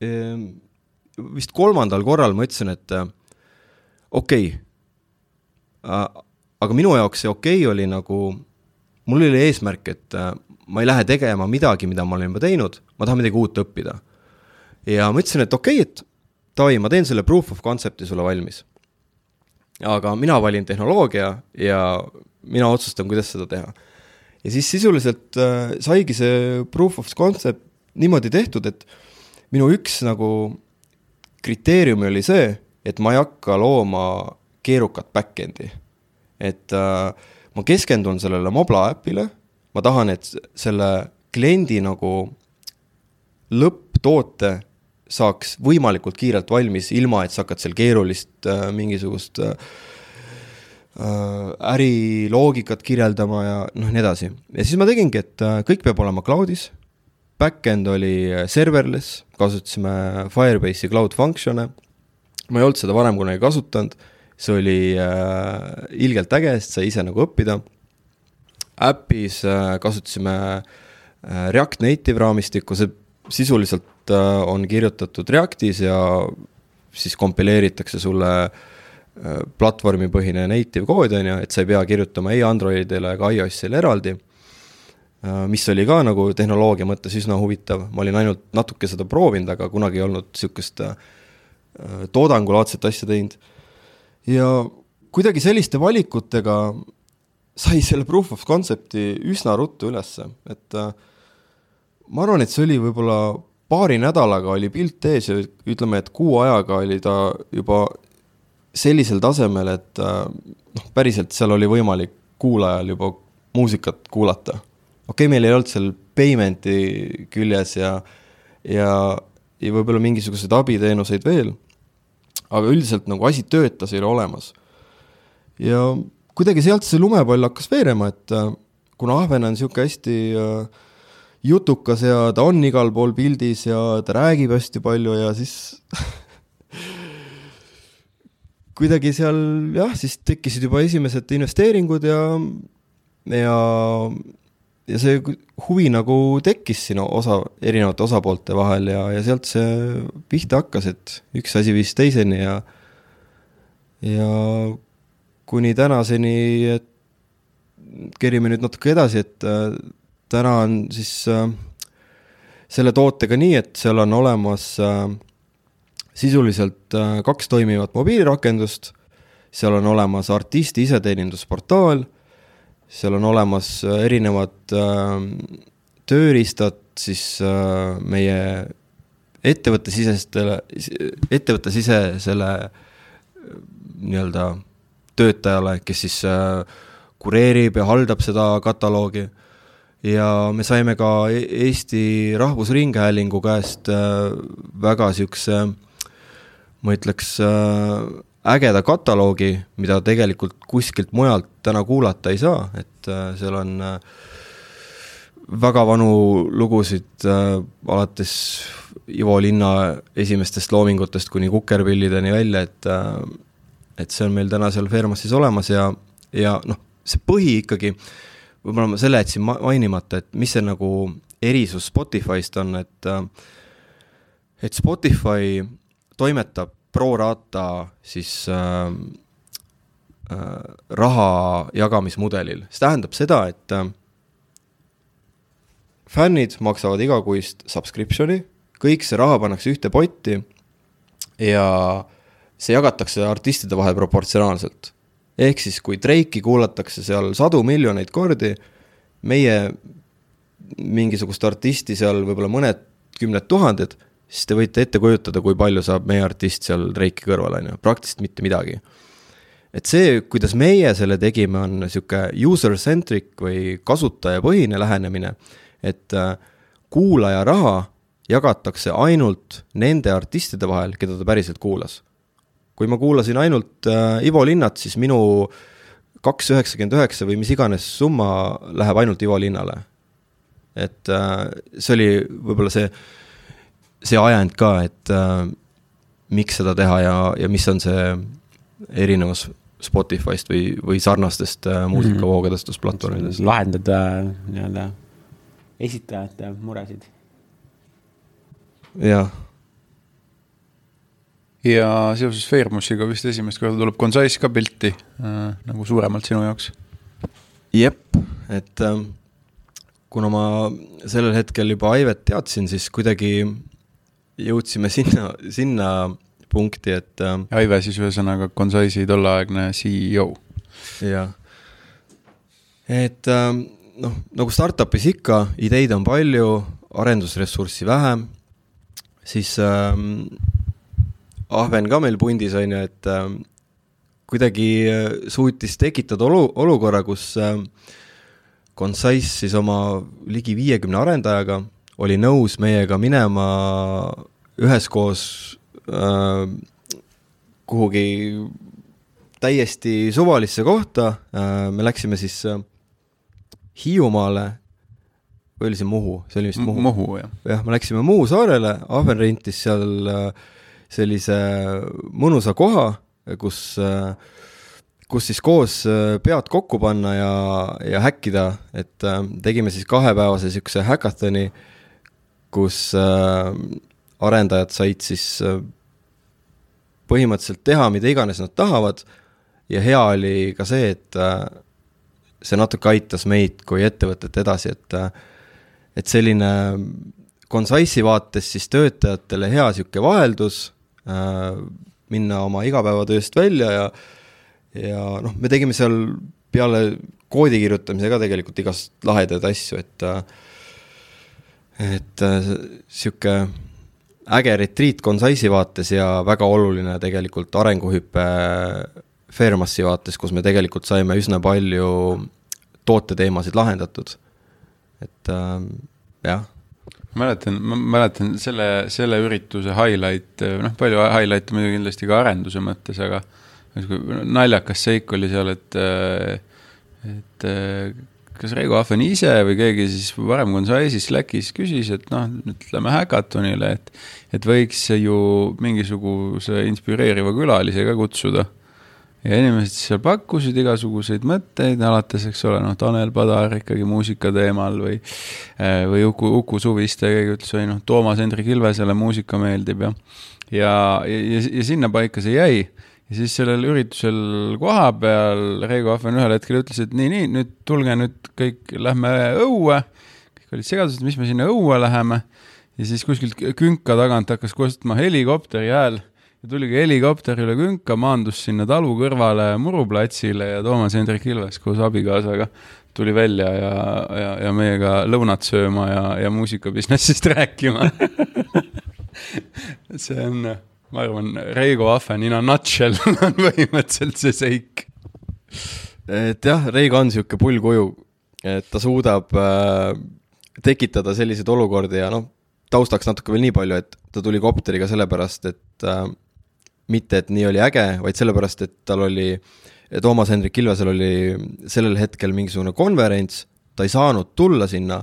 [0.05, 0.61] ehm,.
[1.37, 3.09] vist kolmandal korral ma ütlesin, et äh,
[4.11, 6.23] okei okay..
[6.61, 8.21] aga minu jaoks see okei okay oli nagu,
[9.11, 10.33] mul oli eesmärk, et äh,
[10.71, 13.99] ma ei lähe tegema midagi, mida ma olen juba teinud, ma tahan midagi uut õppida.
[14.89, 16.07] ja ma ütlesin, et okei okay,, et
[16.57, 18.65] davai, ma teen selle proof of concept'i sulle valmis.
[19.81, 21.79] aga mina valin tehnoloogia ja
[22.43, 23.73] mina otsustan, kuidas seda teha.
[24.45, 27.63] Ja siis sisuliselt äh, saigi see proof of concept
[28.01, 28.87] niimoodi tehtud, et
[29.53, 30.31] minu üks nagu
[31.45, 32.53] kriteerium oli see,
[32.87, 34.05] et ma ei hakka looma
[34.65, 35.71] keerukat back-end'i.
[36.41, 37.13] et äh,
[37.55, 39.29] ma keskendun sellele Mobla äpile,
[39.75, 42.31] ma tahan, et selle kliendi nagu
[43.51, 44.61] lõpptoote
[45.11, 49.55] saaks võimalikult kiirelt valmis, ilma et sa hakkad seal keerulist äh, mingisugust äh,
[51.01, 54.31] äriloogikat kirjeldama ja noh, nii edasi.
[54.53, 56.69] ja siis ma tegingi, et äh, kõik peab olema cloud'is,
[57.41, 61.69] back-end oli äh, serverless, kasutasime Firebase'i cloud function'e.
[62.51, 63.95] Ma ei olnud seda varem kunagi kasutanud,
[64.41, 67.61] see oli äh, ilgelt äge, sest sai ise nagu õppida.
[68.81, 72.91] äpis äh, kasutasime äh, React Native raamistikku, see
[73.31, 75.97] sisuliselt äh, on kirjutatud Reactis ja
[76.91, 78.61] siis kompileeritakse sulle äh,
[79.61, 84.15] platvormipõhine native kood, on ju, et sa ei pea kirjutama ei Androidile ega iOS-ile eraldi
[84.15, 89.51] äh,, mis oli ka nagu tehnoloogia mõttes üsna huvitav, ma olin ainult natuke seda proovinud,
[89.53, 90.95] aga kunagi ei olnud niisugust äh,
[92.13, 93.37] toodangulaadset asja teinud.
[94.31, 94.49] ja
[95.11, 96.57] kuidagi selliste valikutega
[97.61, 100.93] sai selle proof of concept'i üsna ruttu ülesse, et äh,
[102.09, 103.21] ma arvan, et see oli võib-olla
[103.71, 107.17] paari nädalaga oli pilt ees ja ütleme, et kuu ajaga oli ta
[107.55, 107.85] juba
[108.75, 110.27] sellisel tasemel, et äh,
[110.77, 113.13] noh, päriselt seal oli võimalik kuulajal juba
[113.57, 114.61] muusikat kuulata.
[115.09, 117.97] okei okay,, meil ei olnud seal payment'i küljes ja,
[118.65, 118.93] ja
[119.61, 121.53] ja võib-olla mingisuguseid abiteenuseid veel,
[122.49, 124.53] aga üldiselt nagu asi töötas, ole olemas.
[125.61, 125.83] ja
[126.37, 128.53] kuidagi sealt see lumepall hakkas veerema, et äh,
[129.01, 130.87] kuna Ahven on niisugune hästi äh,
[131.45, 135.83] jutukas ja ta on igal pool pildis ja ta räägib hästi palju ja siis
[138.81, 139.39] kuidagi seal
[139.77, 142.21] jah, siis tekkisid juba esimesed investeeringud ja,
[143.37, 143.57] ja
[144.91, 145.21] ja see
[145.69, 146.15] huvi nagu
[146.45, 151.75] tekkis siin osa, erinevate osapoolte vahel ja, ja sealt see pihta hakkas, et üks asi
[151.77, 152.61] viis teiseni ja
[154.01, 154.29] ja
[155.51, 156.37] kuni tänaseni,
[156.77, 156.87] et
[158.23, 159.75] kerime nüüd natuke edasi, et äh,
[160.31, 161.49] täna on siis äh,
[162.71, 165.11] selle tootega nii, et seal on olemas äh,
[166.21, 168.93] sisuliselt äh, kaks toimivat mobiilirakendust,
[169.51, 172.05] seal on olemas artisti iseteenindusportaal,
[172.91, 175.17] seal on olemas äh, erinevad äh,
[176.11, 178.39] tööriistad siis äh, meie
[179.47, 180.59] ettevõttesisestele,
[181.33, 182.49] ettevõttesisesele
[184.01, 184.51] nii-öelda
[185.17, 186.17] töötajale, kes siis
[187.21, 189.27] kureerib ja haldab seda kataloogi.
[190.05, 192.03] Ja me saime ka E- Eesti
[192.41, 193.89] Rahvusringhäälingu käest
[194.81, 195.63] väga niisuguse,
[196.87, 198.05] ma ütleks, äh,
[198.55, 203.75] ägeda kataloogi, mida tegelikult kuskilt mujalt täna kuulata ei saa, et äh, seal on
[205.51, 206.11] väga vanu
[206.47, 208.33] lugusid alates
[209.11, 212.87] Ivo Linna esimestest loomingutest kuni Kukerpillideni välja, et
[213.99, 215.89] et see on meil täna seal Fairmas siis olemas ja,
[216.33, 218.13] ja noh, see põhi ikkagi äh,
[218.65, 220.91] võib-olla ma selle jätsin mainimata, et mis see nagu
[221.43, 223.23] erisus Spotify'st on, et äh,
[224.63, 225.63] et Spotify
[226.21, 228.93] toimetab pro rata siis äh,
[230.31, 231.33] äh, raha
[231.77, 233.89] jagamismudelil, see tähendab seda, et äh,
[236.11, 238.43] fännid maksavad igakuist subscription'i,
[238.83, 240.41] kõik see raha pannakse ühte potti
[241.41, 241.67] ja
[242.61, 244.93] see jagatakse artistide vahel proportsionaalselt.
[245.41, 248.53] Ehk siis, kui Drake'i kuulatakse seal sadu miljoneid kordi,
[249.25, 249.55] meie
[250.77, 252.83] mingisugust artisti seal võib-olla mõned
[253.21, 253.95] kümned tuhanded,
[254.31, 257.79] siis te võite ette kujutada, kui palju saab meie artist seal Drake'i kõrval, on ju,
[257.83, 258.81] praktiliselt mitte midagi.
[259.75, 265.35] et see, kuidas meie selle tegime, on niisugune user-centric või kasutajapõhine lähenemine,
[265.83, 266.37] et äh,
[266.91, 267.91] kuulaja raha
[268.31, 272.01] jagatakse ainult nende artistide vahel, keda ta päriselt kuulas
[272.81, 275.19] kui ma kuulasin ainult äh, Ivo Linnat, siis minu
[276.25, 279.83] kaks üheksakümmend üheksa või mis iganes summa läheb ainult Ivo Linnale.
[280.73, 282.89] et äh, see oli võib-olla see,
[284.05, 285.49] see ajend ka, et äh,
[286.31, 288.05] miks seda teha ja, ja mis on see
[288.91, 289.49] erinevus
[289.81, 293.41] Spotify'st või, või sarnastest äh, muusikavoogedastusplatvormidest.
[293.45, 294.91] lahendada nii-öelda
[295.81, 297.07] esitajate muresid.
[299.01, 299.31] jah
[301.65, 306.71] ja seoses Fairmusiga vist esimest korda tuleb Gonzais ka pilti äh, nagu suuremalt sinu jaoks.
[307.77, 308.17] jep,
[308.49, 309.03] et äh,
[310.11, 310.45] kuna ma
[311.07, 313.45] sellel hetkel juba Aivet teadsin, siis kuidagi
[314.47, 315.91] jõudsime sinna, sinna
[316.51, 317.37] punkti, et äh,.
[317.61, 320.33] Aive siis ühesõnaga Gonzaisi tolleaegne CEO.
[321.05, 321.33] jah,
[322.89, 323.53] et äh,
[324.01, 326.49] noh, nagu startup'is ikka, ideid on palju,
[327.01, 328.27] arendusressurssi vähem,
[329.25, 329.95] siis äh,
[331.51, 333.31] Ahven ka meil pundis, on ju, et äh,
[334.31, 334.71] kuidagi
[335.31, 337.59] suutis tekitada olu, olukorra, kus äh,
[338.81, 340.01] Concise siis oma
[340.31, 341.59] ligi viiekümne arendajaga
[342.01, 343.47] oli nõus meiega minema
[344.61, 345.23] üheskoos
[345.89, 346.47] äh,
[347.69, 348.07] kuhugi
[349.41, 351.15] täiesti suvalisse kohta.
[351.35, 352.61] Äh,, me läksime siis äh,
[353.85, 354.49] Hiiumaale.
[355.61, 356.81] Või oli see Muhu, see oli vist Muhu?
[356.81, 357.33] Muhu, jah.
[357.45, 360.31] jah, me läksime Muhu saarele, Ahven rentis seal äh,
[360.91, 361.37] sellise
[362.17, 362.95] mõnusa koha,
[363.39, 363.59] kus,
[365.07, 365.75] kus siis koos
[366.25, 367.35] pead kokku panna ja,
[367.93, 371.51] ja häkkida, et äh, tegime siis kahepäevase niisuguse häkathoni,
[372.51, 373.53] kus äh,
[374.21, 375.61] arendajad said siis äh,
[377.11, 379.03] põhimõtteliselt teha, mida iganes nad tahavad
[379.71, 381.17] ja hea oli ka see, et
[382.43, 384.99] see natuke aitas meid kui ettevõtet edasi, et
[385.99, 386.51] et selline
[387.51, 390.61] Consice'i vaates siis töötajatele hea niisugune vaheldus
[391.09, 391.57] Äh,
[392.11, 393.85] minna oma igapäevatööst välja ja
[394.75, 395.95] ja noh, me tegime seal
[396.53, 396.99] peale
[397.33, 400.05] koodi kirjutamise ka tegelikult igast lahedaid asju, et
[401.81, 403.41] et äh,
[404.39, 408.27] äge retriit Consice'i vaates ja väga oluline tegelikult arenguhüpe
[409.31, 411.91] Fairmassi vaates, kus me tegelikult saime üsna palju
[412.89, 414.17] tooteteemasid lahendatud.
[415.01, 415.61] et äh,
[416.27, 416.49] jah
[417.19, 423.01] mäletan, ma mäletan selle, selle ürituse highlight, noh, palju highlight'e muidugi kindlasti ka arenduse mõttes,
[423.03, 423.23] aga
[424.27, 425.79] naljakas seik oli seal, et,
[427.11, 427.49] et
[428.41, 433.75] kas Reigo Ahven ise või keegi siis varem Gonzalesis Slackis küsis, et noh, ütleme häkatonile,
[433.77, 433.93] et,
[434.37, 435.19] et võiks ju
[435.61, 438.47] mingisuguse inspireeriva külalise ka kutsuda
[439.21, 444.33] ja inimesed siis seal pakkusid igasuguseid mõtteid, alates, eks ole, noh, Tanel Padar ikkagi muusika
[444.33, 449.41] teemal või äh, või Uku, Uku Suviste, keegi ütles, või noh, Toomas Hendrik Ilvesele muusika
[449.41, 449.93] meeldib ja
[450.51, 450.73] ja,
[451.07, 452.63] ja, ja, ja sinnapaika see jäi.
[453.11, 454.19] Ja siis sellel üritusel
[454.63, 459.11] kohapeal Reigo Ahven ühel hetkel ütles, et nii, nii, nüüd tulge nüüd kõik, lähme
[459.43, 459.81] õue.
[460.39, 462.23] kõik olid segaduses, mis me sinna õue läheme.
[462.79, 465.99] ja siis kuskilt künka tagant hakkas kostma helikopteri hääl
[466.41, 471.83] ja tuligi helikopter üle künka, maandus sinna talu kõrvale muruplatsile ja Toomas Hendrik Ilves koos
[471.83, 472.47] abikaasaga
[472.95, 473.75] tuli välja ja,
[474.23, 477.91] ja, ja meiega lõunat sööma ja, ja muusikabusinessist rääkima
[480.07, 480.55] see on,
[480.91, 484.87] ma arvan, Reigo Ahven in a nutshell on põhimõtteliselt see seik.
[486.11, 487.87] et jah, Reigo on niisugune pullkuju,
[488.51, 489.93] et ta suudab äh,
[490.65, 492.27] tekitada selliseid olukordi ja noh,
[492.71, 496.07] taustaks natuke veel nii palju, et ta tuli kopteriga sellepärast, et äh,
[496.91, 499.33] mitte, et nii oli äge, vaid sellepärast, et tal oli,
[500.03, 501.13] Toomas Hendrik Ilvesel oli
[501.71, 505.01] sellel hetkel mingisugune konverents, ta ei saanud tulla sinna,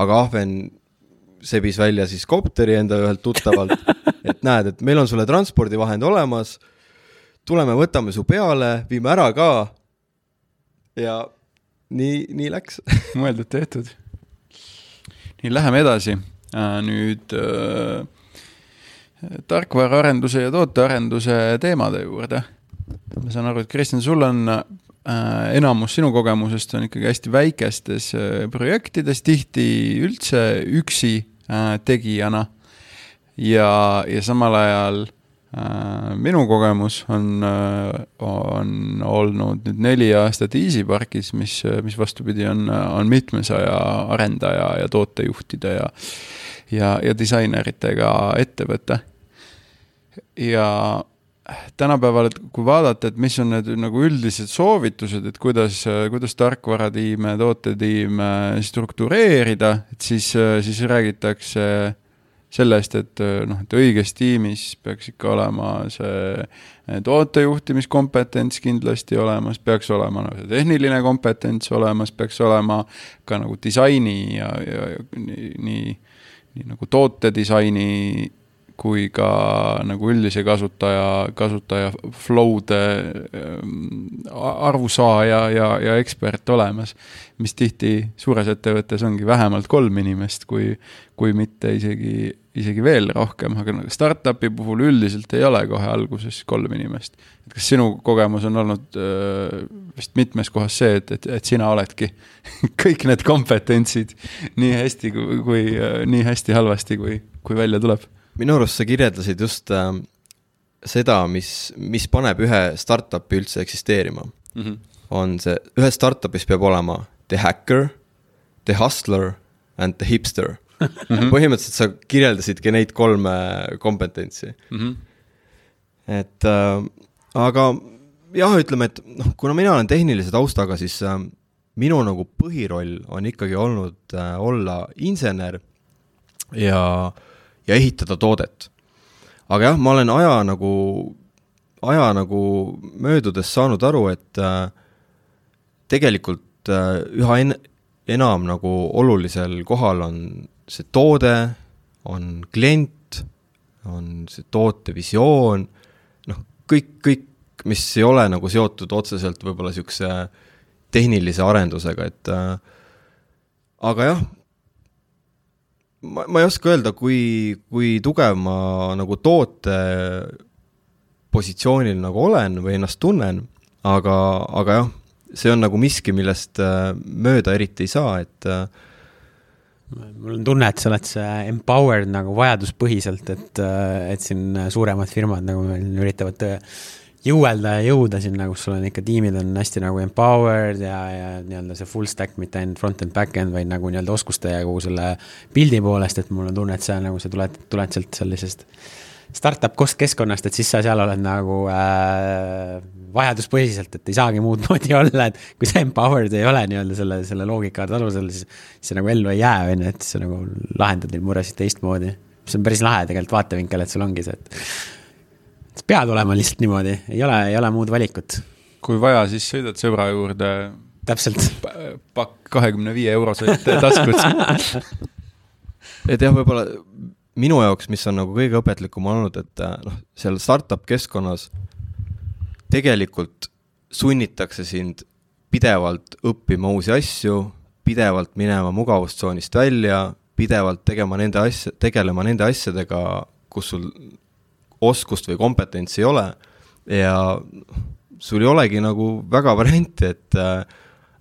[0.00, 0.56] aga Ahven
[1.44, 3.76] sebis välja siis kopteri enda ühelt tuttavalt,
[4.24, 6.56] et näed, et meil on sulle transpordivahend olemas,
[7.44, 9.50] tuleme, võtame su peale, viime ära ka.
[10.96, 11.20] ja
[11.90, 12.80] nii, nii läks
[13.20, 13.90] mõeldud-tehtud.
[15.42, 16.18] nii, läheme edasi.
[16.54, 18.04] Äh, nüüd äh,
[19.48, 22.42] tarkvaraarenduse ja tootearenduse teemade juurde.
[23.24, 28.10] ma saan aru, et Kristjan, sul on äh, enamus sinu kogemusest on ikkagi hästi väikestes
[28.14, 29.66] äh, projektides, tihti
[30.04, 31.14] üldse üksi
[31.48, 32.46] äh, tegijana.
[33.36, 35.00] Ja, ja samal ajal
[35.56, 42.68] äh, minu kogemus on äh,, on olnud nüüd neli aastat EasyParkis, mis, mis vastupidi, on,
[42.70, 43.76] on mitmesaja
[44.14, 45.90] arendaja ja tootejuhtide ja
[46.72, 49.00] ja, ja disaineritega ettevõte.
[50.40, 50.68] Ja
[51.76, 57.34] tänapäeval, et kui vaadata, et mis on need nagu üldised soovitused, et kuidas, kuidas tarkvaratiime,
[57.40, 58.30] tootetiime
[58.64, 60.30] struktureerida, et siis,
[60.64, 61.66] siis räägitakse
[62.54, 66.44] sellest, et noh, et õiges tiimis peaks ikka olema see
[67.04, 72.84] tootejuhtimiskompetents kindlasti olemas, peaks olema nagu tehniline kompetents olemas, peaks olema
[73.26, 75.98] ka nagu disaini ja, ja, ja nii, nii,
[76.54, 77.90] nii nagu tootedisaini
[78.80, 79.28] kui ka
[79.86, 81.92] nagu üldise kasutaja, kasutaja
[82.24, 82.80] flow'de
[83.38, 86.94] ähm, arvusaaja ja, ja ekspert olemas.
[87.38, 90.74] mis tihti suures ettevõttes ongi vähemalt kolm inimest, kui,
[91.18, 96.42] kui mitte isegi, isegi veel rohkem, aga nagu startup'i puhul üldiselt ei ole kohe alguses
[96.46, 97.16] kolm inimest.
[97.46, 99.64] et kas sinu kogemus on olnud äh,
[99.96, 102.12] vist mitmes kohas see, et, et, et sina oledki
[102.84, 104.14] kõik need kompetentsid
[104.60, 105.64] nii hästi kui, kui,
[106.06, 108.06] nii hästi-halvasti, kui, kui välja tuleb
[108.38, 109.92] minu arust sa kirjeldasid just äh,
[110.86, 114.62] seda, mis, mis paneb ühe startup'i üldse eksisteerima mm.
[114.62, 114.78] -hmm.
[115.10, 117.88] on see, ühes startup'is peab olema the hacker,
[118.64, 119.34] the hustler
[119.78, 120.88] and the hipster mm.
[121.08, 121.30] -hmm.
[121.32, 123.34] põhimõtteliselt sa kirjeldasidki neid kolme
[123.80, 124.78] kompetentsi mm.
[124.78, 124.94] -hmm.
[126.20, 126.84] et äh,
[127.34, 127.68] aga
[128.34, 131.18] jah, ütleme, et noh, kuna mina olen tehnilise taustaga, siis äh,
[131.80, 135.60] minu nagu põhiroll on ikkagi olnud äh, olla insener
[136.52, 137.12] ja
[137.66, 138.70] ja ehitada toodet.
[139.48, 140.70] aga jah, ma olen aja nagu,
[141.82, 142.40] aja nagu
[142.80, 144.70] möödudes saanud aru, et äh,
[145.88, 147.58] tegelikult äh, üha en-,
[148.08, 150.18] enam nagu olulisel kohal on
[150.68, 151.34] see toode,
[152.08, 153.24] on klient,
[153.88, 155.66] on see toote visioon,
[156.30, 157.26] noh, kõik, kõik,
[157.68, 160.10] mis ei ole nagu seotud otseselt võib-olla niisuguse
[160.94, 162.56] tehnilise arendusega, et äh,
[163.84, 164.24] aga jah,
[166.04, 168.56] ma, ma ei oska öelda, kui, kui tugev ma
[168.98, 169.78] nagu toote
[171.34, 173.42] positsioonil nagu olen või ennast tunnen,
[173.84, 174.16] aga,
[174.60, 174.90] aga jah,
[175.34, 178.66] see on nagu miski, millest äh, mööda eriti ei saa, et äh,
[179.92, 181.10] mul on tunne, et sa oled
[181.52, 186.44] empowered nagu vajaduspõhiselt, et, äh, et siin suuremad firmad nagu meil üritavad
[187.24, 191.28] jõuelda ja jõuda sinna, kus sul on ikka tiimid on hästi nagu empowered ja, ja
[191.44, 195.14] nii-öelda see full stack, mitte ainult front-end, back-end, vaid nagu nii-öelda oskuste ja kogu selle
[195.56, 198.66] pildi poolest, et mul on tunne, et on nagu, sa tuled, tuled sealt sellisest
[199.34, 202.78] startup keskkonnast, et siis sa seal oled nagu äh,
[203.14, 207.20] vajaduspõhiselt, et ei saagi muud moodi olla, et kui sa empowered ei ole nii-öelda selle,
[207.26, 208.46] selle loogika alusel, siis,
[208.78, 210.40] siis see nagu ellu ei jää, on ju, et sa nagu
[210.80, 212.14] lahendad neid muresid teistmoodi.
[212.44, 216.62] mis on päris lahe tegelikult vaatevinkel, et sul ongi see, et sa pead olema lihtsalt
[216.64, 218.40] niimoodi, ei ole, ei ole muud valikut.
[218.84, 220.50] kui vaja, siis sõidad sõbra juurde.
[221.06, 221.40] täpselt.
[222.14, 224.14] pakk kahekümne viie euroseid taskud
[226.12, 226.66] et jah, võib-olla
[227.40, 231.48] minu jaoks, mis on nagu kõige õpetlikum olnud, et äh, noh, seal startup keskkonnas
[232.72, 233.50] tegelikult
[233.94, 235.04] sunnitakse sind
[235.54, 237.38] pidevalt õppima uusi asju,
[237.86, 243.00] pidevalt minema mugavustsoonist välja, pidevalt tegema nende asja, tegelema nende asjadega,
[243.52, 243.84] kus sul
[244.84, 246.24] oskust või kompetentsi ei ole
[246.90, 247.14] ja
[248.18, 250.64] sul ei olegi nagu väga varianti, et äh,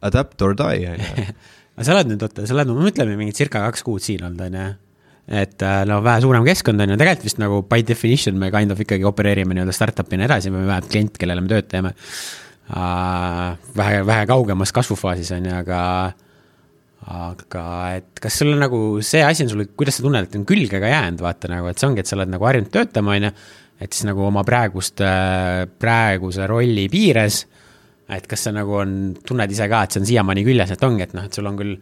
[0.03, 1.27] adapt or die, on ju.
[1.75, 4.41] aga sa oled nüüd, oota, sa oled, no ütleme mingi circa kaks kuud siin olnud,
[4.47, 4.71] on ju?
[5.27, 8.73] Et äh, no vähe suurem keskkond on ju, tegelikult vist nagu by definition me kind
[8.73, 13.55] of ikkagi opereerime nii-öelda startup'ina edasi või vähemalt klient, kellele me tööd teeme uh,.
[13.77, 15.79] vähe, vähe kaugemas kasvufaasis on ju, aga,
[17.07, 17.65] aga
[18.01, 20.83] et kas sul on nagu see asi on sulle, kuidas sa tunned, et on külge
[20.83, 23.33] ka jäänud, vaata nagu, et see ongi, et sa oled nagu harjunud töötama, on ju.
[23.83, 25.01] et siis nagu oma praegust,
[25.79, 27.45] praeguse rolli piires.
[28.11, 31.07] et kas see nagu on, tunned ise ka, et see on siiamaani küljes, et ongi,
[31.07, 31.77] et noh, et sul on küll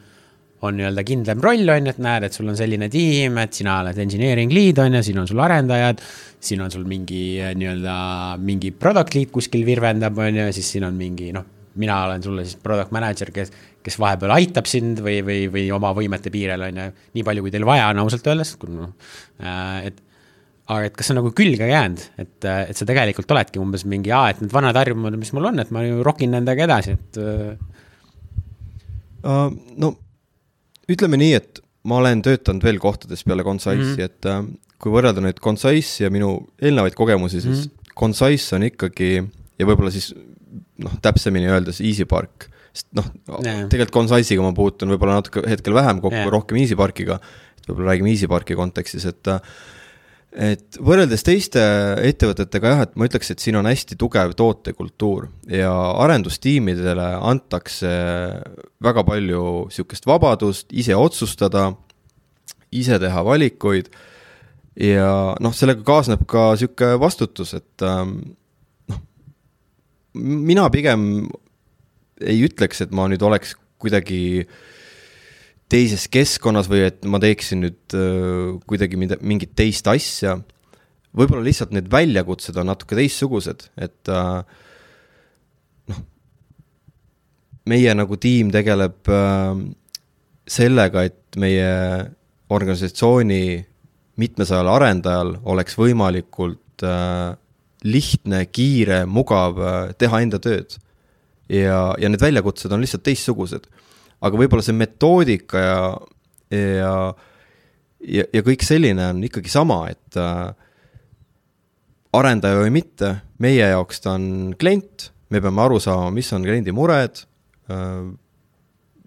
[0.68, 3.80] on nii-öelda kindlam roll, on ju, et näed, et sul on selline tiim, et sina
[3.82, 6.04] oled engineering lead, on ju, siin on sul arendajad,
[6.42, 7.96] siin on sul mingi eh, nii-öelda,
[8.46, 11.48] mingi product lead kuskil virvendab, on ju, siis siin on mingi noh,
[11.82, 15.96] mina olen sulle siis product manager, kes, kes vahepeal aitab sind või, või, või oma
[15.98, 18.94] võimete piirel, on ju, nii palju, kui teil vaja on, ausalt öeldes, noh,
[19.42, 20.08] äh, et
[20.72, 24.14] aga et kas see on nagu külge jäänud, et, et sa tegelikult oledki umbes mingi,
[24.16, 27.20] aa, et need vanad harjumused, mis mul on, et ma ju rokin nendega edasi, et
[29.26, 29.50] uh,.
[29.82, 29.92] no
[30.96, 34.10] ütleme nii, et ma olen töötanud veel kohtades peale Consice'i mm, -hmm.
[34.10, 34.44] et äh,
[34.82, 37.78] kui võrrelda nüüd Concise'i ja minu eelnevaid kogemusi, siis mm -hmm.
[38.02, 39.10] Concise on ikkagi
[39.60, 40.14] ja võib-olla siis
[40.82, 43.10] noh, täpsemini öeldes EasyPark, sest noh
[43.44, 47.20] yeah., tegelikult Concise'iga ma puutun võib-olla natuke hetkel vähem kokku yeah., rohkem EasyParkiga,
[47.58, 49.42] et võib-olla räägime EasyParki kontekstis, et äh,
[50.32, 51.62] et võrreldes teiste
[52.08, 55.72] ettevõtetega jah, et ma ütleks, et siin on hästi tugev tootekultuur ja
[56.04, 57.92] arendustiimidele antakse
[58.84, 59.44] väga palju
[59.76, 61.72] sihukest vabadust ise otsustada,
[62.72, 63.92] ise teha valikuid.
[64.80, 68.20] ja noh, sellega kaasneb ka sihuke vastutus, et ähm,
[68.88, 69.02] noh,
[70.16, 71.28] mina pigem
[72.22, 74.60] ei ütleks, et ma nüüd oleks kuidagi äh,
[75.72, 80.38] teises keskkonnas või et ma teeksin nüüd äh, kuidagi mida, mingit teist asja.
[81.16, 84.42] võib-olla lihtsalt need väljakutsed on natuke teistsugused, et äh,
[85.92, 86.02] noh,
[87.72, 89.64] meie nagu tiim tegeleb äh,
[90.52, 91.72] sellega, et meie
[92.52, 93.44] organisatsiooni
[94.20, 97.32] mitmesajal arendajal oleks võimalikult äh,
[97.88, 100.76] lihtne, kiire, mugav äh, teha enda tööd.
[101.50, 103.66] ja, ja need väljakutsed on lihtsalt teistsugused
[104.22, 105.78] aga võib-olla see metoodika ja,
[106.54, 106.94] ja,
[108.06, 110.52] ja, ja kõik selline on ikkagi sama, et äh,
[112.18, 116.74] arendaja või mitte, meie jaoks ta on klient, me peame aru saama, mis on kliendi
[116.76, 117.24] mured
[117.72, 118.10] äh,,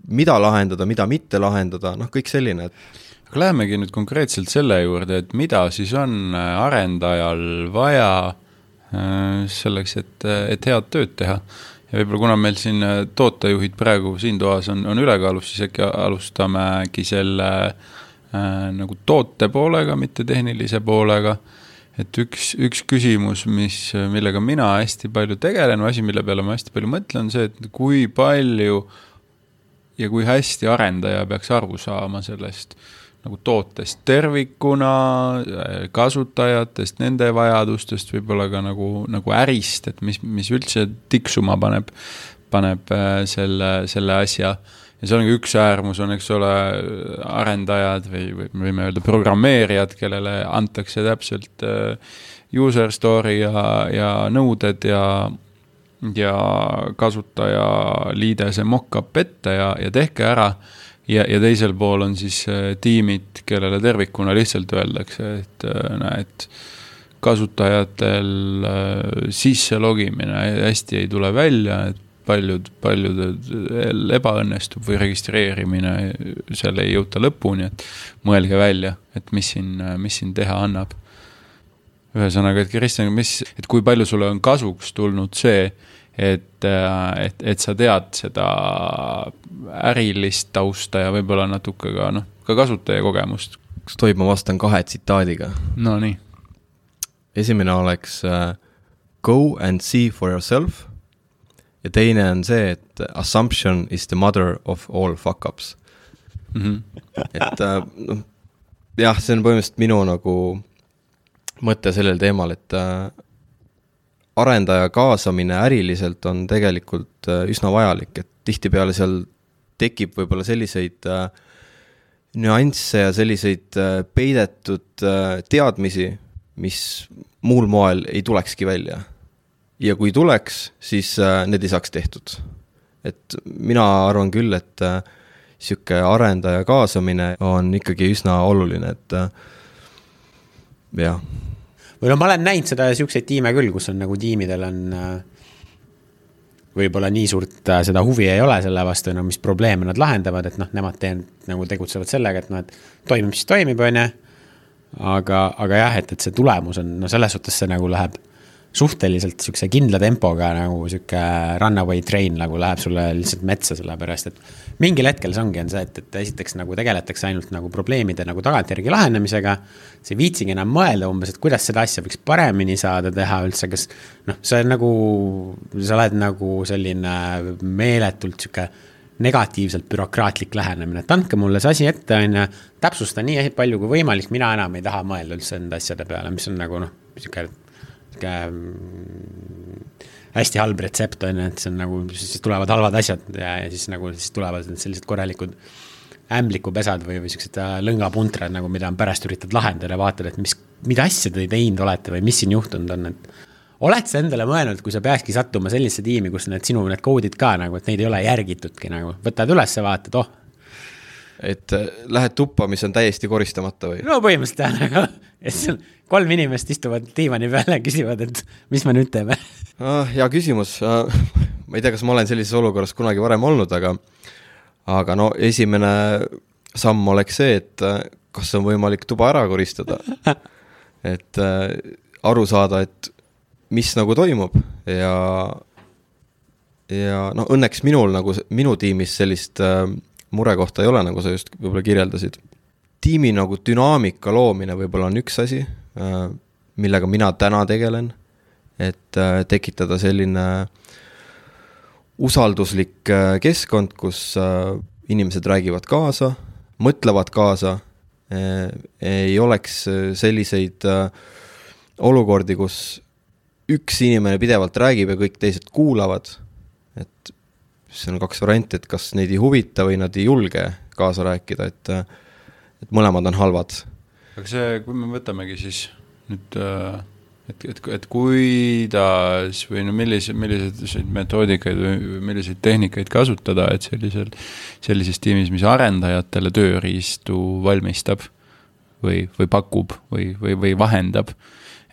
[0.05, 5.23] mida lahendada, mida mitte lahendada, noh, kõik selline, et aga lähemegi nüüd konkreetselt selle juurde,
[5.23, 11.39] et mida siis on arendajal vaja äh, selleks, et, et head tööd teha
[11.95, 15.85] ja võib-olla kuna meil siin äh, tootejuhid praegu siin toas on, on ülekaalus, siis äkki
[15.87, 21.37] alustamegi selle äh, nagu toote poolega, mitte tehnilise poolega.
[21.99, 23.79] et üks, üks küsimus, mis,
[24.11, 27.47] millega mina hästi palju tegelen või asi, mille peale ma hästi palju mõtlen, on see,
[27.47, 28.83] et kui palju
[30.03, 34.93] ja kui hästi arendaja peaks aru saama sellest äh, nagu tootest tervikuna,
[35.97, 41.89] kasutajatest, nende vajadustest, võib-olla ka nagu, nagu ärist, et mis, mis üldse tiksuma paneb,
[42.53, 44.55] paneb äh, selle, selle asja.
[45.01, 46.53] ja seal on ka üks äärmus, on, eks ole,
[47.25, 52.21] arendajad või, või võime öelda programmeerijad, kellele antakse täpselt äh,
[52.55, 55.05] user story ja, ja nõuded ja
[56.13, 56.35] ja
[57.01, 60.51] kasutaja liidese mock-up ette ja, ja tehke ära
[61.09, 66.49] ja, ja teisel pool on siis äh, tiimid, kellele tervikuna lihtsalt öeldakse, et äh, näed,
[67.25, 75.95] kasutajatel äh, sisse logimine hästi ei tule välja, et paljud, paljudel ebaõnnestub või registreerimine,
[76.57, 77.85] seal ei jõuta lõpuni, et
[78.25, 80.95] mõelge välja, et mis siin, mis siin teha annab.
[82.15, 85.69] ühesõnaga, et Kristjan, mis, et kui palju sulle on kasuks tulnud see,
[86.19, 88.47] et, et, et sa tead seda
[89.91, 93.59] ärilist tausta ja võib-olla natuke ka noh, ka kasutajakogemust.
[93.85, 95.51] kas tohib, ma vastan kahe tsitaadiga?
[95.77, 96.19] Nonii.
[97.37, 98.55] esimene oleks uh,
[99.23, 100.85] go and see for yourself
[101.85, 105.77] ja teine on see, et assumption is the mother of all fuck-ups
[106.55, 106.63] mm.
[106.63, 106.83] -hmm.
[107.35, 108.23] et uh, noh,
[108.97, 110.37] jah, see on põhimõtteliselt minu nagu
[111.65, 113.11] mõte sellel teemal, et uh,
[114.37, 119.23] arendaja kaasamine äriliselt on tegelikult äh, üsna vajalik, et tihtipeale seal
[119.79, 121.29] tekib võib-olla selliseid äh,
[122.43, 125.05] nüansse ja selliseid äh, peidetud
[125.51, 126.09] teadmisi,
[126.63, 126.79] mis
[127.47, 129.01] muul moel ei tulekski välja.
[129.79, 131.17] ja kui tuleks, siis
[131.47, 132.37] need ei saaks tehtud.
[133.05, 134.81] et mina arvan küll, et
[135.59, 139.13] sihuke arendaja kaasamine on ikkagi üsna oluline, et
[140.97, 141.21] jah
[142.05, 145.15] või no ma olen näinud seda, siukseid tiime küll, kus on nagu tiimidel on äh,
[146.77, 150.51] võib-olla nii suurt äh, seda huvi ei ole selle vastu, no mis probleeme nad lahendavad,
[150.51, 154.05] et noh, nemad teen, nagu tegutsevad sellega, et noh, et toimib, siis toimib, on ju.
[155.15, 158.21] aga, aga jah, et, et see tulemus on, no selles suhtes see nagu läheb
[158.75, 161.21] suhteliselt sihukese kindla tempoga nagu sihuke
[161.63, 164.41] runaway train nagu läheb sulle lihtsalt metsa, sellepärast et
[164.83, 168.43] mingil hetkel see ongi, on see, et, et esiteks nagu tegeletakse ainult nagu probleemide nagu
[168.43, 169.55] tagantjärgi lahendamisega.
[170.05, 173.71] sa ei viitsigi enam mõelda umbes, et kuidas seda asja võiks paremini saada teha üldse,
[173.71, 173.87] kas
[174.27, 174.91] noh, sa oled nagu,
[175.79, 177.15] sa oled nagu selline
[177.63, 178.69] meeletult sihuke
[179.25, 182.49] negatiivselt bürokraatlik lähenemine, et andke mulle see asi ette, on ju,
[182.83, 186.51] täpsusta nii palju kui võimalik, mina enam ei taha mõelda üldse enda asjade peale, mis
[186.51, 187.47] on nagu noh, sihuke
[188.15, 188.35] sihuke
[190.35, 193.73] hästi halb retsept on ju, et see on nagu, siis tulevad halvad asjad ja, ja
[193.73, 195.55] siis nagu siis tulevad sellised korralikud
[196.35, 200.57] ämblikupesad või, või siuksed äh, lõngapuntrad nagu, mida pärast üritad lahendada ja vaatad, et mis,
[200.89, 203.29] mida asja te teinud olete või mis siin juhtunud on, et
[203.85, 207.37] oled sa endale mõelnud, kui sa peakski sattuma sellisesse tiimi, kus need sinu need koodid
[207.39, 210.33] ka nagu, et neid ei ole järgitudki nagu, võtad üles vaatad, oh.
[211.45, 214.03] Et äh, lähed tuppa, mis on täiesti koristamata või?
[214.07, 215.05] no põhimõtteliselt jah, nagu
[215.45, 215.79] ja siis
[216.11, 219.37] kolm inimest istuvad diivani peal ja küsivad, et mis me nüüd teeme
[219.79, 220.09] ah,?
[220.11, 221.05] hea küsimus ah,,
[221.69, 223.95] ma ei tea, kas ma olen sellises olukorras kunagi varem olnud, aga
[224.95, 225.95] aga no esimene
[226.75, 228.01] samm oleks see, et ah,
[228.35, 230.01] kas on võimalik tuba ära koristada.
[231.15, 231.69] et äh,
[232.27, 233.11] aru saada, et
[233.75, 234.57] mis nagu toimub
[234.89, 235.15] ja
[236.95, 239.87] ja noh, õnneks minul nagu, minu tiimis sellist äh,
[240.35, 242.37] murekohta ei ole, nagu sa just võib-olla kirjeldasid.
[243.05, 245.63] tiimi nagu dünaamika loomine võib-olla on üks asi
[245.95, 246.31] Äh,
[246.75, 248.09] millega mina täna tegelen,
[248.83, 250.67] et äh, tekitada selline
[252.19, 254.35] usalduslik äh, keskkond, kus
[255.07, 256.33] inimesed räägivad kaasa,
[256.83, 257.79] mõtlevad kaasa,
[259.05, 259.75] ei oleks
[260.17, 260.87] selliseid
[262.03, 262.79] olukordi, kus
[263.71, 266.33] üks inimene pidevalt räägib ja kõik teised kuulavad,
[266.99, 267.34] et
[267.95, 270.67] siis on kaks varianti, et kas neid ei huvita või nad ei julge
[270.99, 271.95] kaasa rääkida, et
[272.85, 273.73] et mõlemad on halvad.
[274.35, 275.87] Aga see, kui me võtamegi siis
[276.29, 276.99] nüüd äh,
[277.49, 284.33] et, et, et kuidas või no millise, milliseid metoodikaid või milliseid tehnikaid kasutada, et sellisel,
[284.85, 288.27] sellises tiimis, mis arendajatele tööriistu valmistab
[289.05, 291.33] või, või pakub või, või, või vahendab,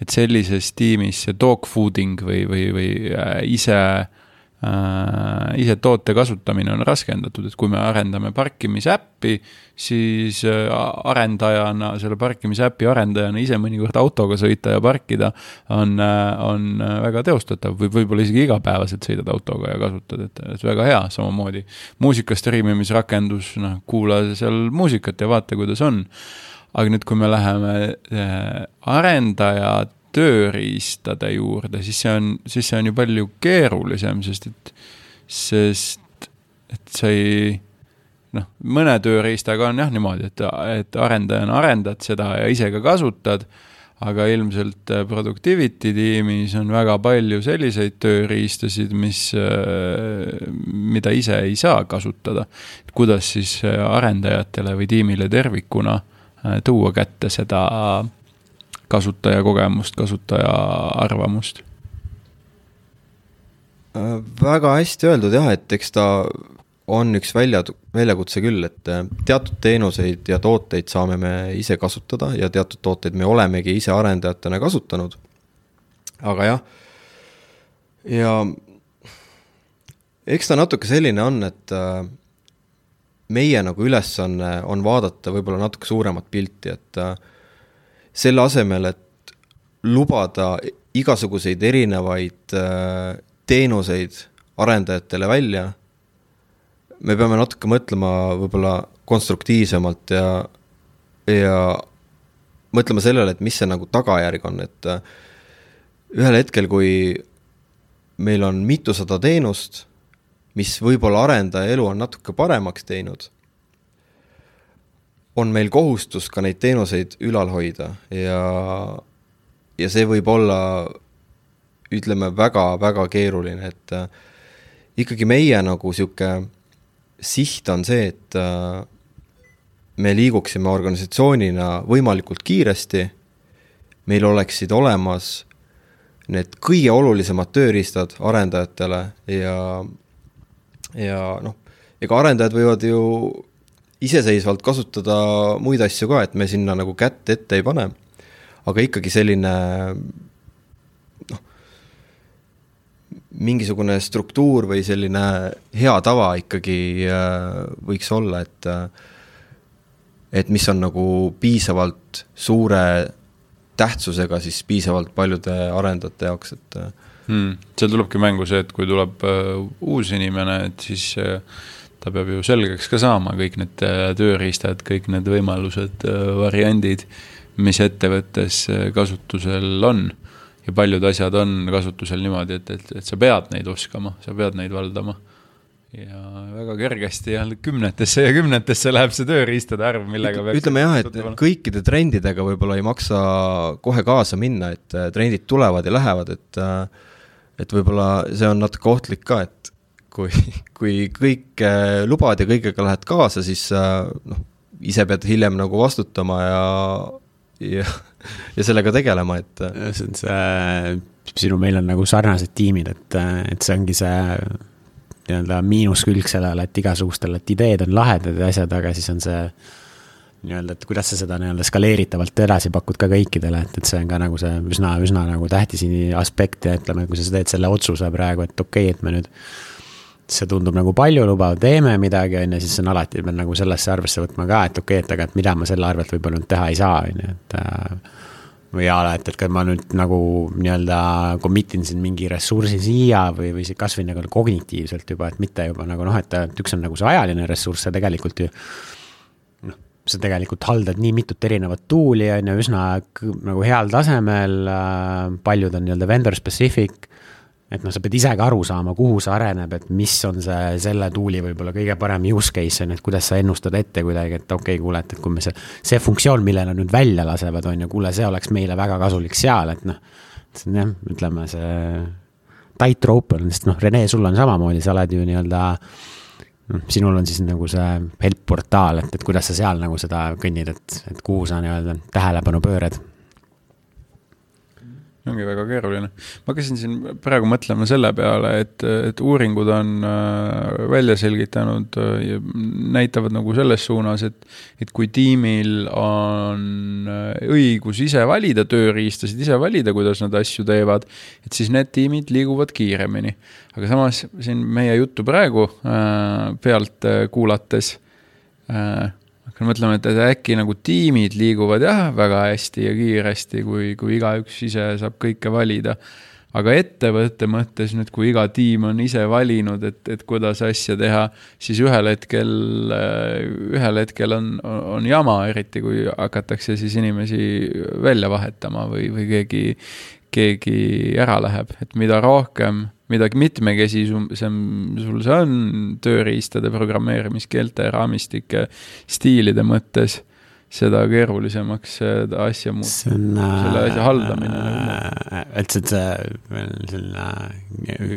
[0.01, 4.20] et sellises tiimis see dog fooding või, või, või äh, ise Äh,
[4.61, 9.39] ise toote kasutamine on raskendatud, et kui me arendame parkimisäppi,
[9.81, 10.67] siis äh,
[11.09, 15.31] arendajana, selle parkimisäpi arendajana ise mõnikord autoga sõita ja parkida
[15.73, 20.65] on, äh, on väga teostatav või võib-olla isegi igapäevaselt sõidad autoga ja kasutad, et, et
[20.67, 21.63] väga hea, samamoodi
[22.05, 26.03] muusika striimimisrakendus, noh, kuula seal muusikat ja vaata, kuidas on.
[26.71, 27.73] aga nüüd, kui me läheme
[28.87, 34.71] arendajad tööriistade juurde, siis see on, siis see on ju palju keerulisem, sest et,
[35.31, 36.29] sest
[36.71, 37.59] et sa ei
[38.37, 40.45] noh, mõne tööriistaga on jah niimoodi, et,
[40.77, 43.45] et arendajana arendad seda ja ise ka kasutad,
[44.01, 51.55] aga ilmselt äh, Productivity tiimis on väga palju selliseid tööriistasid, mis, äh, mida ise ei
[51.59, 52.47] saa kasutada.
[52.93, 55.99] kuidas siis äh, arendajatele või tiimile tervikuna
[56.65, 58.20] tuua kätte seda kasutajakogemust,
[59.97, 60.55] kasutaja
[61.05, 61.63] arvamust?
[63.97, 66.05] Äh, väga hästi öeldud jah, et eks ta
[66.91, 67.59] on üks välja,
[67.95, 73.17] väljakutse küll, et äh, teatud teenuseid ja tooteid saame me ise kasutada ja teatud tooteid
[73.19, 75.17] me olemegi ise arendajatena kasutanud.
[76.21, 76.63] aga jah,
[78.15, 78.33] ja
[80.25, 82.05] eks ta natuke selline on, et äh,
[83.27, 87.03] meie nagu ülesanne on, on vaadata võib-olla natuke suuremat pilti, et
[88.13, 89.35] selle asemel, et
[89.87, 90.55] lubada
[90.97, 94.17] igasuguseid erinevaid äh, teenuseid
[94.61, 95.65] arendajatele välja,
[97.01, 98.75] me peame natuke mõtlema võib-olla
[99.09, 100.27] konstruktiivsemalt ja,
[101.31, 101.57] ja
[102.75, 105.01] mõtlema sellele, et mis see nagu tagajärg on, et äh,
[106.19, 106.91] ühel hetkel, kui
[108.21, 109.85] meil on mitusada teenust,
[110.59, 113.31] mis võib-olla arendaja elu on natuke paremaks teinud
[115.35, 118.41] on meil kohustus ka neid teenuseid ülal hoida ja,
[119.79, 120.59] ja see võib olla
[121.91, 124.07] ütleme, väga-väga keeruline, et äh,
[125.01, 126.47] ikkagi meie nagu niisugune
[127.21, 128.81] siht on see, et äh,
[130.01, 133.03] me liiguksime organisatsioonina võimalikult kiiresti,
[134.09, 135.43] meil oleksid olemas
[136.31, 139.01] need kõige olulisemad tööriistad arendajatele
[139.35, 139.57] ja,
[140.95, 141.57] ja noh,
[142.01, 143.01] ega arendajad võivad ju
[144.01, 145.17] iseseisvalt kasutada
[145.61, 147.89] muid asju ka, et me sinna nagu kätt ette ei pane.
[148.61, 149.51] aga ikkagi selline
[151.29, 151.39] noh,
[153.41, 155.23] mingisugune struktuur või selline
[155.73, 158.85] hea tava ikkagi äh, võiks olla, et äh,
[160.31, 161.05] et mis on nagu
[161.41, 162.83] piisavalt suure
[163.77, 166.77] tähtsusega siis piisavalt paljude arendajate jaoks, et
[167.27, 167.57] hmm..
[167.75, 169.25] seal tulebki mängu see, et kui tuleb
[169.81, 171.41] uus inimene, et siis uh,
[172.01, 177.05] ta peab ju selgeks ka saama kõik need uh, tööriistad, kõik need võimalused uh,, variandid,
[177.61, 180.07] mis ettevõttes uh, kasutusel on.
[180.67, 184.57] ja paljud asjad on kasutusel niimoodi, et, et, et sa pead neid oskama, sa pead
[184.59, 185.17] neid valdama
[185.91, 190.99] ja väga kergesti jah, kümnetesse ja kümnetesse läheb see tööriistade arv, millega peaks ütleme jah,
[191.01, 193.19] et kõikide trendidega võib-olla ei maksa
[193.83, 197.09] kohe kaasa minna, et äh, trendid tulevad ja lähevad, et äh,
[197.59, 199.60] et võib-olla see on natuke ohtlik ka, et
[200.11, 200.31] kui,
[200.77, 201.71] kui kõike
[202.09, 204.41] lubad ja kõigega lähed kaasa, siis noh,
[204.81, 206.63] ise pead hiljem nagu vastutama ja,
[207.77, 207.85] ja,
[208.57, 209.63] ja sellega tegelema, et
[209.95, 210.97] see on see,
[211.35, 213.19] sinu, meil on nagu sarnased tiimid, et,
[213.53, 214.19] et see ongi see
[215.21, 219.39] nii-öelda miinuskülg sellele, et igasugustel, et ideed on lahedad ja asjad, aga siis on see
[220.41, 224.09] nii-öelda, et kuidas sa seda nii-öelda skaleeritavalt edasi pakud ka kõikidele, et, et see on
[224.09, 225.85] ka nagu see üsna, üsna nagu tähtis
[226.17, 229.29] aspekt ja ütleme, kui sa teed selle otsuse praegu, et okei okay,, et me nüüd
[230.31, 234.23] see tundub nagu paljulubav, teeme midagi, on ju, siis on alati, pead nagu sellesse arvesse
[234.23, 236.69] võtma ka, et okei okay,, et aga et mida ma selle arvelt võib-olla nüüd teha
[236.71, 238.19] ei saa, on ju, et äh,
[238.71, 240.17] või a la, et, et kas ma nüüd nagu
[240.55, 241.01] nii-öelda
[241.43, 245.87] commit in siin mingi ressursi siia või, või kasvõi nagu kognitiivselt juba, et mitte juba
[245.89, 248.47] nagu noh, et üks on nagu see ajaline ressurss ja tegelikult ju
[249.67, 252.85] noh, sa tegelikult haldad nii mitut erinevat tool'i, on ju, üsna
[253.51, 257.10] nagu heal tasemel, äh, paljud on nii-öelda vendor specific
[257.71, 260.77] et noh, sa pead ise ka aru saama, kuhu see areneb, et mis on see,
[260.83, 264.55] selle tool'i võib-olla kõige parem use case on et kuidas sa ennustad ette kuidagi, et
[264.57, 267.69] okei okay,, kuule, et, et kui me see, see funktsioon, mille nad nüüd välja lasevad,
[267.71, 270.01] on ju, kuule, see oleks meile väga kasulik seal, et noh,
[270.51, 271.75] see on jah, ütleme see
[272.81, 275.61] tightrope on, sest noh, Rene, sul on samamoodi, sa oled ju nii-öelda
[276.73, 277.87] noh, sinul on siis nagu see
[278.25, 281.95] help portaal, et, et kuidas sa seal nagu seda kõnnid, et, et kuhu sa nii-öelda
[282.11, 282.99] tähelepanu pöörad
[285.29, 286.07] ongi väga keeruline.
[286.09, 292.15] ma hakkasin siin praegu mõtlema selle peale, et, et uuringud on äh, välja selgitanud äh,
[292.25, 292.39] ja
[292.97, 294.49] näitavad nagu selles suunas, et,
[294.81, 296.65] et kui tiimil on
[297.11, 301.05] äh, õigus ise valida tööriistasid, ise valida, kuidas nad asju teevad,
[301.45, 303.35] et siis need tiimid liiguvad kiiremini.
[303.77, 305.69] aga samas siin meie juttu praegu
[306.61, 307.93] pealt kuulates
[309.67, 314.91] mõtlema, et äkki nagu tiimid liiguvad jah, väga hästi ja kiiresti, kui, kui igaüks ise
[315.01, 315.97] saab kõike valida.
[316.51, 321.29] aga ettevõtte mõttes nüüd, kui iga tiim on ise valinud, et, et kuidas asja teha,
[321.55, 322.51] siis ühel hetkel,
[323.71, 327.71] ühel hetkel on, on jama, eriti kui hakatakse siis inimesi
[328.03, 329.63] välja vahetama või, või keegi,
[330.27, 330.81] keegi
[331.23, 335.55] ära läheb, et mida rohkem midagi mitmekesisem sul see on
[336.03, 338.67] tööriistade, programmeerimiskeelte, raamistike,
[339.11, 340.21] stiilide mõttes,
[340.71, 345.45] seda keerulisemaks seda asja muutub, selle asja haldamine äh,.
[345.59, 346.05] üldse, et see,
[346.93, 347.27] selline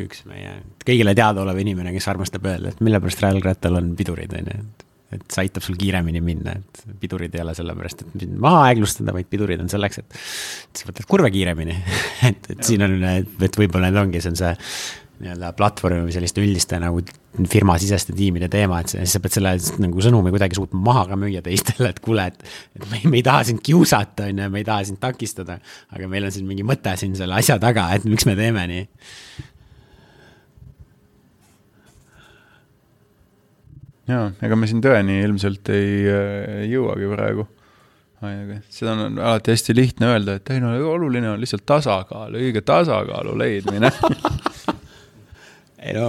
[0.04, 4.52] üks meie kõigile teadaolev inimene, kes armastab öelda, et mille pärast jalgrattal on pidurid, on
[4.52, 8.64] ju, et et see aitab sul kiiremini minna, et pidurid ei ole sellepärast, et maha
[8.70, 10.18] aeglustada, vaid pidurid on selleks, et
[10.80, 11.78] sa võtad kurve kiiremini
[12.30, 12.66] et, et ja.
[12.66, 12.98] siin on,
[13.46, 14.52] et võib-olla need ongi, see on see
[15.24, 17.00] nii-öelda platvormi või selliste üldiste nagu
[17.50, 21.42] firmasiseste tiimide teema, et siis sa pead selle nagu sõnumi kuidagi suutma maha ka müüa
[21.44, 22.44] teistele, et kuule, et,
[22.74, 25.60] et me, me ei taha sind kiusata, on ju, me ei taha sind takistada,
[25.94, 28.86] aga meil on siin mingi mõte siin selle asja taga, et miks me teeme nii
[34.10, 37.46] jaa, ega me siin tõeni ilmselt ei, ei jõuagi praegu.
[38.72, 43.36] seda on alati hästi lihtne öelda, et ei no oluline on lihtsalt tasakaal, õige tasakaalu
[43.38, 43.90] leidmine
[45.84, 46.06] ei no,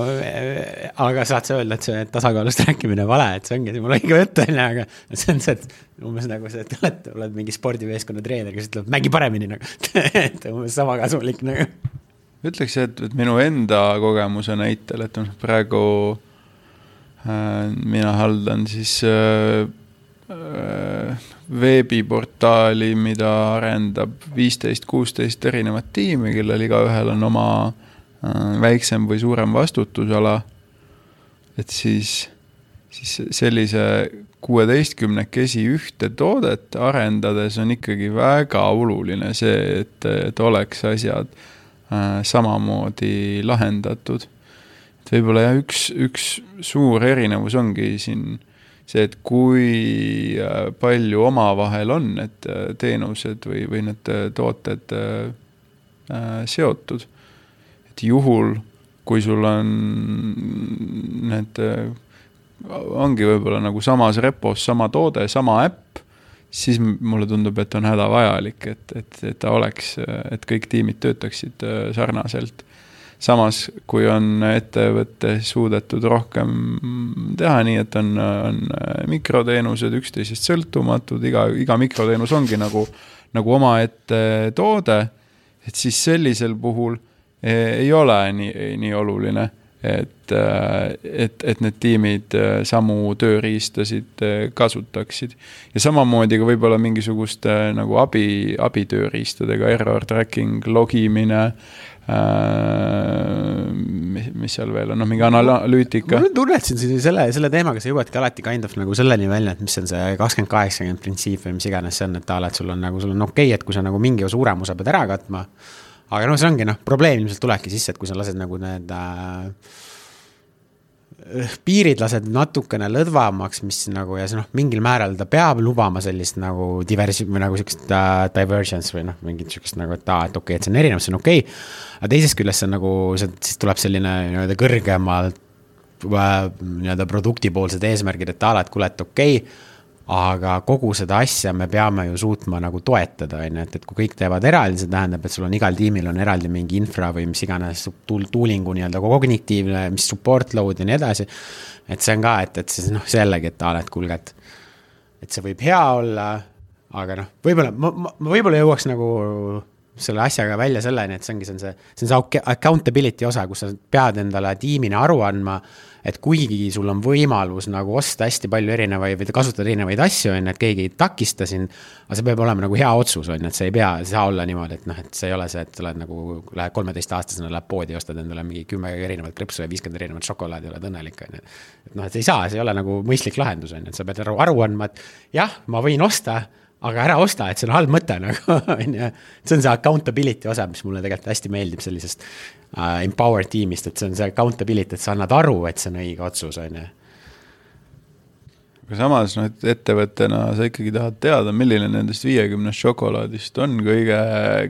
[1.04, 4.22] aga saad sa öelda, et see tasakaalust rääkimine on vale, et see ongi jumala õige
[4.22, 7.56] jutt, on ju, aga see on see, et umbes nagu see, et oled, oled mingi
[7.56, 9.76] spordimeeskonna treener, kes ütleb, mängi paremini nagu
[10.26, 11.68] et umbes sama kasulik nagu.
[12.46, 15.84] ütleks, et, et minu enda kogemuse näitel, et noh, praegu
[16.16, 16.25] Äh,
[17.86, 19.68] mina haldan siis äh,
[20.30, 21.18] äh,
[21.62, 27.48] veebiportaali, mida arendab viisteist, kuusteist erinevat tiimi, kellel igaühel on oma
[28.62, 30.42] väiksem või suurem vastutusala.
[31.58, 32.30] et siis,
[32.90, 34.10] siis sellise
[34.42, 41.30] kuueteistkümnekesi ühte toodet arendades on ikkagi väga oluline see, et, et oleks asjad
[42.26, 44.26] samamoodi lahendatud
[45.06, 46.28] et võib-olla jah, üks, üks
[46.66, 48.40] suur erinevus ongi siin
[48.86, 54.96] see, et kui äh, palju omavahel on need äh, teenused või, või need äh, tooted
[56.46, 57.02] seotud.
[57.90, 58.52] et juhul,
[59.10, 59.72] kui sul on
[61.32, 61.58] need
[62.70, 66.04] ongi võib-olla nagu samas repos sama toode, sama äpp,
[66.54, 69.96] siis mulle tundub, et on hädavajalik, et, et, et ta oleks,
[70.30, 71.66] et kõik tiimid töötaksid
[71.98, 72.62] sarnaselt.
[73.20, 76.54] Samas, kui on ettevõttes suudetud rohkem
[77.40, 78.62] teha nii, et on, on
[79.12, 82.86] mikroteenused üksteisest sõltumatud, iga, iga mikroteenus ongi nagu,
[83.36, 85.00] nagu omaette toode,
[85.66, 86.98] et siis sellisel puhul
[87.42, 89.50] eh, ei ole nii, nii oluline
[89.86, 90.94] et, äh,
[91.26, 95.36] et, et need tiimid äh, samu tööriistasid äh, kasutaksid.
[95.74, 101.54] ja samamoodi ka võib-olla mingisuguste nagu abi, abitööriistadega, error tracking, logimine äh,,
[104.16, 106.22] mis, mis seal veel on, noh, mingi analüütika.
[106.26, 109.78] ma tunnetasin selle, selle teemaga sa jõuadki alati kind of nagu selleni välja, et mis
[109.82, 112.74] on see kakskümmend, kaheksakümmend printsiip või mis iganes see on, et a la, et sul
[112.74, 115.06] on nagu, sul on okei okay,, et kui sa nagu mingi suurem osa pead ära
[115.16, 115.46] katma
[116.16, 118.92] aga noh, see ongi noh, probleem ilmselt tulebki sisse, et kui sa lased nagu need
[118.96, 119.52] äh,
[121.66, 126.38] piirid lased natukene lõdvamaks, mis nagu ja see noh, mingil määral ta peab lubama sellist
[126.42, 130.38] nagu diversi- või nagu sihukest uh, divergence või noh, mingit sihukest nagu, et aa, et
[130.38, 131.42] okei okay,, et see on erinev, see on okei.
[131.42, 131.62] Okay..
[132.02, 132.92] aga teisest küljest see on nagu,
[133.22, 139.08] see, siis tuleb selline nii-öelda kõrgemalt äh, nii-öelda produktipoolsed eesmärgid, et aa, et kuule, et
[139.08, 139.74] okei okay,
[140.14, 143.98] aga kogu seda asja me peame ju suutma nagu toetada, on ju, et, et kui
[144.04, 147.26] kõik teevad eraldi, see tähendab, et sul on igal tiimil on eraldi mingi infra või
[147.32, 151.26] mis iganes tool, tooling'u nii-öelda kognitiivne, mis support load ja nii edasi.
[151.90, 154.36] et see on ka, et, et siis noh, jällegi, et aa, et kuulge, et,
[155.26, 156.28] et see võib hea olla,
[157.02, 159.10] aga noh, võib-olla ma, ma, ma võib-olla jõuaks nagu
[159.98, 163.48] selle asjaga välja selleni, et see ongi, see on see, see on see accountability osa,
[163.48, 165.58] kus sa pead endale tiimina aru andma
[166.06, 170.50] et kuigi sul on võimalus nagu osta hästi palju erinevaid või kasutada erinevaid asju, on
[170.50, 171.72] ju, et keegi ei takista sind.
[172.06, 174.26] aga see peab olema nagu hea otsus, on ju, et see ei pea, ei saa
[174.30, 176.20] olla niimoodi, et noh, et see ei ole see, et sa oled nagu,
[176.60, 180.90] lähed kolmeteistaastasena, lähed poodi ostad endale mingi kümme erinevat krõpsu ja viiskümmend erinevat šokolaadi, oled
[180.92, 181.56] õnnelik, on ju.
[181.90, 184.06] et noh, et ei saa, see ei ole nagu mõistlik lahendus, on ju, et sa
[184.06, 185.02] pead aru andma, et
[185.42, 186.44] jah, ma võin osta
[186.86, 189.10] aga ära osta, et see on halb mõte nagu, on ju.
[189.44, 193.98] see on see accountability osa, mis mulle tegelikult hästi meeldib sellisest uh, empower tiimist, et
[193.98, 196.86] see on see accountability, et sa annad aru, et see on õige otsus, on ju
[198.86, 204.18] aga samas noh, et ettevõttena sa ikkagi tahad teada, milline nendest viiekümnest šokolaadist on kõige,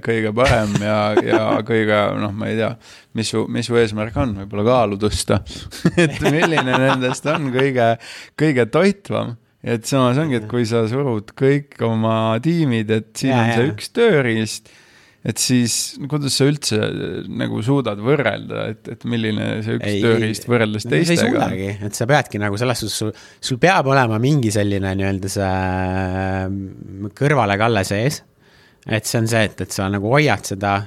[0.05, 2.71] kõige parem ja, ja kõige noh, ma ei tea,
[3.19, 5.41] mis su, mis su eesmärk on, võib-olla kaalu tõsta.
[6.03, 7.89] Et milline nendest on kõige,
[8.39, 9.35] kõige toitvam
[9.65, 13.63] et samas ongi, et kui sa surud kõik oma tiimid, et siin ja, on see
[13.63, 13.69] ja.
[13.73, 14.69] üks tööriist,
[15.25, 15.75] et siis
[16.11, 16.79] kuidas sa üldse
[17.41, 21.55] nagu suudad võrrelda, et, et milline see üks ei, tööriist võrreldes teistega on?
[21.89, 23.13] et sa peadki nagu selles suhtes, sul,
[23.49, 28.21] sul peab olema mingi selline nii-öelda see mm, kõrvalekalle sees.
[28.85, 30.77] et see on see, et, et sa nagu hoiad seda